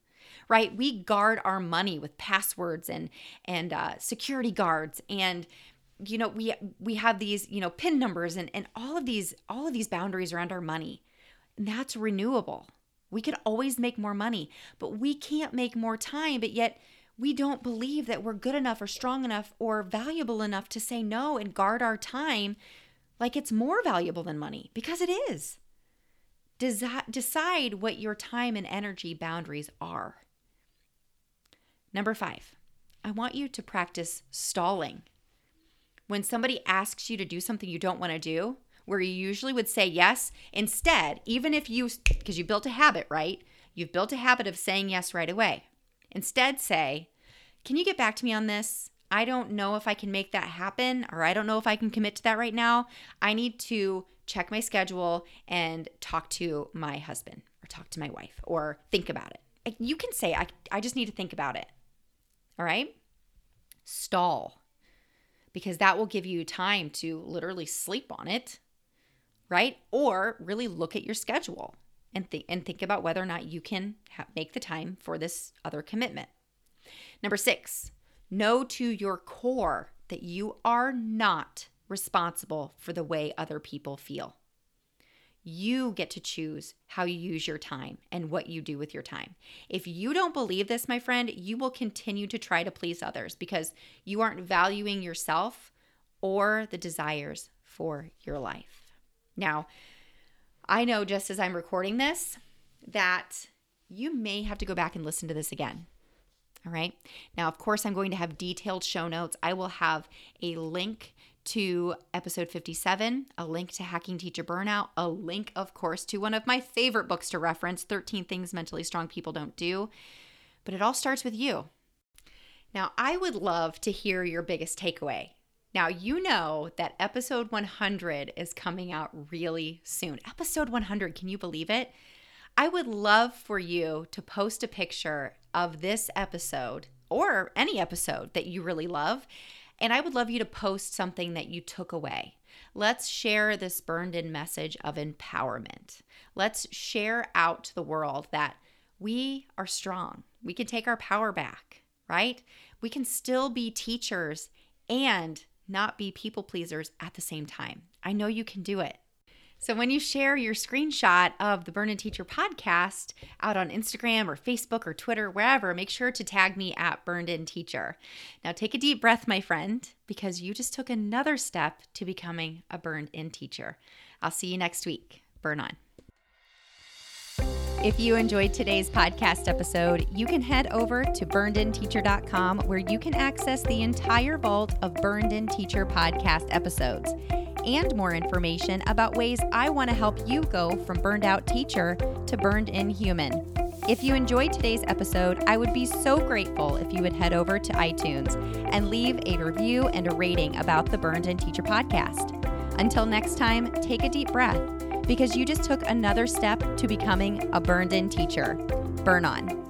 Right? 0.48 0.76
We 0.76 1.00
guard 1.00 1.40
our 1.46 1.60
money 1.60 2.00
with 2.00 2.18
passwords 2.18 2.90
and 2.90 3.10
and 3.46 3.72
uh, 3.72 3.98
security 4.00 4.52
guards, 4.52 5.02
and 5.10 5.48
you 6.04 6.18
know 6.18 6.30
we 6.30 6.54
we 6.80 6.96
have 6.96 7.20
these 7.20 7.50
you 7.50 7.62
know 7.62 7.70
pin 7.70 8.00
numbers 8.00 8.36
and 8.36 8.50
and 8.54 8.68
all 8.76 8.98
of 8.98 9.06
these 9.06 9.34
all 9.48 9.68
of 9.68 9.74
these 9.74 9.88
boundaries 9.88 10.34
around 10.34 10.52
our 10.52 10.62
money. 10.62 11.04
And 11.58 11.68
that's 11.68 11.96
renewable. 11.96 12.68
We 13.10 13.22
could 13.22 13.36
always 13.46 13.78
make 13.78 13.98
more 13.98 14.14
money, 14.14 14.50
but 14.80 14.98
we 14.98 15.14
can't 15.14 15.54
make 15.54 15.76
more 15.76 15.98
time. 15.98 16.40
But 16.40 16.52
yet 16.52 16.80
we 17.22 17.34
don't 17.34 17.62
believe 17.62 18.08
that 18.08 18.24
we're 18.24 18.34
good 18.34 18.56
enough 18.56 18.82
or 18.82 18.88
strong 18.88 19.24
enough 19.24 19.54
or 19.60 19.84
valuable 19.84 20.42
enough 20.42 20.68
to 20.68 20.80
say 20.80 21.04
no 21.04 21.38
and 21.38 21.54
guard 21.54 21.80
our 21.80 21.96
time 21.96 22.56
like 23.20 23.36
it's 23.36 23.52
more 23.52 23.84
valuable 23.84 24.24
than 24.24 24.40
money 24.40 24.72
because 24.74 25.02
it 25.02 25.10
is. 25.30 25.60
Desi- 26.58 27.12
decide 27.12 27.76
what 27.76 28.00
your 28.00 28.16
time 28.16 28.56
and 28.56 28.66
energy 28.66 29.14
boundaries 29.14 29.70
are. 29.80 30.16
Number 31.94 32.16
five, 32.16 32.56
I 33.06 33.12
want 33.12 33.36
you 33.36 33.48
to 33.50 33.62
practice 33.62 34.24
stalling. 34.32 35.04
When 36.08 36.24
somebody 36.24 36.66
asks 36.66 37.08
you 37.12 37.18
to 37.18 37.26
do 37.26 37.40
something 37.40 37.70
you 37.70 37.78
don't 37.78 38.00
want 38.00 38.14
to 38.14 38.20
do, 38.20 38.58
where 38.86 39.00
you 39.00 39.14
usually 39.14 39.54
would 39.54 39.70
say 39.70 39.86
yes, 39.86 40.32
instead, 40.52 41.22
even 41.26 41.54
if 41.54 41.70
you, 41.70 41.88
because 42.04 42.40
you 42.40 42.44
built 42.44 42.66
a 42.66 42.72
habit, 42.72 43.06
right? 43.12 43.44
You've 43.76 43.92
built 43.94 44.12
a 44.12 44.18
habit 44.18 44.48
of 44.48 44.58
saying 44.58 44.90
yes 44.90 45.14
right 45.14 45.30
away. 45.30 45.66
Instead, 46.10 46.60
say, 46.60 47.10
Can 47.64 47.78
you 47.78 47.86
get 47.86 47.98
back 47.98 48.16
to 48.18 48.26
me 48.26 48.34
on 48.34 48.48
this? 48.48 48.90
I 49.10 49.26
don't 49.26 49.52
know 49.52 49.76
if 49.76 49.88
I 49.88 49.94
can 49.94 50.12
make 50.12 50.32
that 50.32 50.46
happen, 50.46 51.06
or 51.12 51.24
I 51.24 51.34
don't 51.34 51.46
know 51.48 51.58
if 51.58 51.68
I 51.68 51.76
can 51.76 51.90
commit 51.90 52.16
to 52.18 52.24
that 52.24 52.38
right 52.38 52.54
now. 52.54 52.88
I 53.22 53.34
need 53.34 53.60
to 53.62 54.06
check 54.26 54.50
my 54.52 54.62
schedule 54.62 55.26
and 55.48 55.90
talk 56.00 56.30
to 56.32 56.70
my 56.74 56.98
husband, 56.98 57.42
or 57.64 57.68
talk 57.68 57.90
to 57.90 58.00
my 58.00 58.10
wife, 58.10 58.40
or 58.44 58.80
think 58.90 59.10
about 59.10 59.32
it. 59.32 59.76
You 59.80 59.96
can 59.96 60.14
say, 60.14 60.34
I, 60.34 60.48
I 60.72 60.80
just 60.80 60.96
need 60.96 61.08
to 61.08 61.12
think 61.12 61.34
about 61.34 61.56
it. 61.56 61.68
All 62.58 62.66
right? 62.66 62.96
Stall. 63.84 64.62
because 65.54 65.78
that 65.78 65.98
will 65.98 66.06
give 66.06 66.26
you 66.26 66.46
time 66.46 66.90
to 66.90 67.20
literally 67.22 67.66
sleep 67.66 68.12
on 68.18 68.28
it, 68.28 68.60
right? 69.50 69.78
Or 69.92 70.38
really 70.40 70.68
look 70.68 70.96
at 70.96 71.04
your 71.04 71.16
schedule 71.16 71.76
and 72.14 72.30
think 72.30 72.46
and 72.50 72.66
think 72.66 72.82
about 72.82 73.04
whether 73.04 73.22
or 73.22 73.26
not 73.26 73.46
you 73.46 73.62
can 73.62 73.96
ha- 74.16 74.28
make 74.36 74.54
the 74.54 74.60
time 74.60 74.98
for 75.02 75.18
this 75.18 75.54
other 75.64 75.82
commitment. 75.82 76.30
Number 77.24 77.38
6, 77.38 77.92
know 78.30 78.64
to 78.64 78.86
your 78.86 79.18
core 79.18 79.92
that 80.08 80.24
you 80.24 80.58
are 80.66 80.92
not 80.92 81.70
responsible 81.88 82.74
for 82.78 82.94
the 82.94 83.04
way 83.04 83.34
other 83.38 83.60
people 83.60 83.98
feel. 83.98 84.38
You 85.44 85.92
get 85.94 86.12
to 86.12 86.20
choose 86.20 86.76
how 86.88 87.04
you 87.04 87.18
use 87.18 87.48
your 87.48 87.58
time 87.58 87.98
and 88.12 88.30
what 88.30 88.48
you 88.48 88.62
do 88.62 88.78
with 88.78 88.94
your 88.94 89.04
time. 89.04 89.36
If 89.70 89.88
you 89.88 90.14
don't 90.14 90.34
believe 90.34 90.68
this, 90.68 90.88
my 90.88 91.00
friend, 91.00 91.32
you 91.34 91.58
will 91.58 91.72
continue 91.72 92.28
to 92.28 92.38
try 92.38 92.64
to 92.64 92.70
please 92.70 93.02
others 93.02 93.36
because 93.36 93.74
you 94.06 94.22
aren't 94.22 94.42
valuing 94.42 95.02
yourself 95.02 95.72
or 96.22 96.68
the 96.70 96.78
desires 96.78 97.50
for 97.64 98.12
your 98.22 98.38
life. 98.38 98.94
Now, 99.36 99.68
I 100.70 100.86
know 100.86 101.06
just 101.06 101.32
as 101.32 101.40
I'm 101.40 101.56
recording 101.56 101.98
this 101.98 102.38
that 102.88 103.48
you 103.90 104.14
may 104.14 104.44
have 104.44 104.60
to 104.60 104.66
go 104.66 104.76
back 104.76 104.96
and 104.96 105.04
listen 105.04 105.28
to 105.28 105.34
this 105.34 105.52
again. 105.52 105.88
All 106.66 106.72
right. 106.72 106.94
Now, 107.38 107.48
of 107.48 107.58
course, 107.58 107.86
I'm 107.86 107.94
going 107.94 108.12
to 108.12 108.18
have 108.18 108.38
detailed 108.38 108.84
show 108.84 109.08
notes. 109.08 109.36
I 109.42 109.54
will 109.54 109.70
have 109.70 110.08
a 110.42 110.56
link 110.56 111.14
to 111.44 111.96
episode 112.14 112.50
57, 112.50 113.26
a 113.38 113.46
link 113.46 113.72
to 113.72 113.84
Hacking 113.84 114.20
Teacher 114.20 114.44
Burnout, 114.44 114.90
a 114.96 115.08
link, 115.10 115.52
of 115.56 115.74
course, 115.74 116.06
to 116.06 116.18
one 116.18 116.36
of 116.36 116.46
my 116.46 116.60
favorite 116.60 117.08
books 117.08 117.30
to 117.32 117.40
reference 117.40 117.84
13 117.84 118.26
Things 118.26 118.54
Mentally 118.54 118.84
Strong 118.84 119.08
People 119.08 119.34
Don't 119.34 119.56
Do. 119.56 119.90
But 120.64 120.76
it 120.76 120.82
all 120.84 120.94
starts 120.94 121.24
with 121.24 121.34
you. 121.34 121.70
Now, 122.76 122.92
I 122.98 123.18
would 123.18 123.36
love 123.36 123.82
to 123.82 123.92
hear 123.92 124.24
your 124.24 124.44
biggest 124.44 124.80
takeaway. 124.80 125.32
Now, 125.74 125.88
you 125.88 126.22
know 126.22 126.70
that 126.76 126.96
episode 127.00 127.52
100 127.52 128.34
is 128.36 128.54
coming 128.54 128.92
out 128.92 129.10
really 129.32 129.82
soon. 129.84 130.20
Episode 130.28 130.70
100, 130.70 131.16
can 131.16 131.28
you 131.28 131.38
believe 131.38 131.70
it? 131.70 131.92
I 132.62 132.68
would 132.68 132.86
love 132.86 133.34
for 133.34 133.58
you 133.58 134.06
to 134.12 134.22
post 134.22 134.62
a 134.62 134.68
picture 134.68 135.34
of 135.52 135.82
this 135.82 136.12
episode 136.16 136.90
or 137.10 137.50
any 137.56 137.80
episode 137.80 138.36
that 138.36 138.46
you 138.46 138.62
really 138.62 138.86
love 138.86 139.26
and 139.80 139.92
I 139.92 140.00
would 140.00 140.14
love 140.14 140.30
you 140.30 140.38
to 140.38 140.46
post 140.46 140.94
something 140.94 141.34
that 141.34 141.48
you 141.48 141.60
took 141.60 141.92
away. 141.92 142.36
Let's 142.76 143.08
share 143.08 143.58
this 143.58 143.82
burned 143.82 144.14
in 144.14 144.32
message 144.32 144.78
of 144.84 144.94
empowerment. 144.94 146.02
Let's 146.36 146.68
share 146.70 147.32
out 147.34 147.64
to 147.64 147.74
the 147.74 147.82
world 147.82 148.28
that 148.32 148.58
we 149.00 149.48
are 149.58 149.66
strong. 149.66 150.22
We 150.44 150.54
can 150.54 150.68
take 150.68 150.88
our 150.88 150.98
power 150.98 151.32
back, 151.32 151.82
right? 152.08 152.44
We 152.80 152.92
can 152.92 153.06
still 153.06 153.50
be 153.50 153.72
teachers 153.72 154.50
and 154.88 155.44
not 155.68 155.98
be 155.98 156.12
people 156.12 156.44
pleasers 156.44 156.92
at 157.00 157.16
the 157.16 157.22
same 157.22 157.48
time. 157.48 157.82
I 158.04 158.14
know 158.14 158.28
you 158.28 158.44
can 158.44 158.62
do 158.62 158.82
it. 158.82 158.98
So 159.64 159.76
when 159.76 159.92
you 159.92 160.00
share 160.00 160.36
your 160.36 160.56
screenshot 160.56 161.34
of 161.40 161.66
the 161.66 161.72
Burn 161.72 161.88
In 161.88 161.96
Teacher 161.96 162.26
podcast 162.26 163.14
out 163.42 163.56
on 163.56 163.70
Instagram 163.70 164.28
or 164.28 164.36
Facebook 164.36 164.88
or 164.88 164.94
Twitter, 164.96 165.30
wherever, 165.30 165.76
make 165.76 165.92
sure 165.92 166.12
to 166.12 166.24
tag 166.24 166.58
me 166.58 166.74
at 166.78 167.06
Burned 167.06 167.30
In 167.30 167.46
Teacher. 167.46 167.96
Now 168.44 168.54
take 168.54 168.74
a 168.74 168.80
deep 168.80 169.00
breath, 169.00 169.28
my 169.28 169.40
friend, 169.40 169.88
because 170.08 170.42
you 170.42 170.56
just 170.56 170.74
took 170.74 170.90
another 170.90 171.38
step 171.38 171.84
to 171.94 172.06
becoming 172.06 172.64
a 172.72 172.80
Burned 172.80 173.12
In 173.14 173.30
Teacher. 173.30 173.78
I'll 174.20 174.32
see 174.32 174.48
you 174.48 174.58
next 174.58 174.88
week. 174.88 175.22
Burn 175.44 175.60
on. 175.60 175.74
If 177.84 178.00
you 178.00 178.16
enjoyed 178.16 178.56
today's 178.56 178.90
podcast 178.90 179.48
episode, 179.48 180.08
you 180.12 180.26
can 180.26 180.42
head 180.42 180.72
over 180.72 181.04
to 181.04 181.26
burnedinteacher.com 181.28 182.62
where 182.62 182.80
you 182.80 182.98
can 182.98 183.14
access 183.14 183.62
the 183.62 183.84
entire 183.84 184.40
vault 184.40 184.74
of 184.82 184.96
Burned 184.96 185.34
In 185.34 185.46
Teacher 185.46 185.86
podcast 185.86 186.48
episodes 186.50 187.14
and 187.66 187.96
more 187.96 188.14
information 188.14 188.82
about 188.88 189.16
ways 189.16 189.40
I 189.52 189.70
want 189.70 189.90
to 189.90 189.96
help 189.96 190.28
you 190.28 190.42
go 190.44 190.76
from 190.86 191.02
burned 191.02 191.26
out 191.26 191.46
teacher 191.48 191.98
to 192.28 192.38
burned 192.38 192.70
in 192.70 192.90
human. 192.90 193.46
If 193.90 194.04
you 194.04 194.14
enjoyed 194.14 194.54
today's 194.54 194.84
episode, 194.88 195.44
I 195.48 195.58
would 195.58 195.74
be 195.74 195.86
so 195.86 196.18
grateful 196.20 196.78
if 196.78 196.94
you 196.94 197.02
would 197.02 197.14
head 197.14 197.34
over 197.34 197.58
to 197.58 197.74
iTunes 197.74 198.36
and 198.72 198.90
leave 198.90 199.20
a 199.26 199.38
review 199.38 199.88
and 199.90 200.08
a 200.08 200.16
rating 200.16 200.56
about 200.58 200.86
the 200.86 200.98
Burned 200.98 201.28
In 201.28 201.38
Teacher 201.38 201.64
podcast. 201.64 202.38
Until 202.80 203.06
next 203.06 203.38
time, 203.38 203.72
take 203.82 204.04
a 204.04 204.10
deep 204.10 204.32
breath 204.32 204.62
because 205.08 205.36
you 205.36 205.46
just 205.46 205.64
took 205.64 205.82
another 205.88 206.28
step 206.28 206.78
to 206.78 206.88
becoming 206.88 207.50
a 207.54 207.60
burned 207.60 207.94
in 207.94 208.08
teacher. 208.08 208.56
Burn 209.04 209.26
on. 209.26 209.61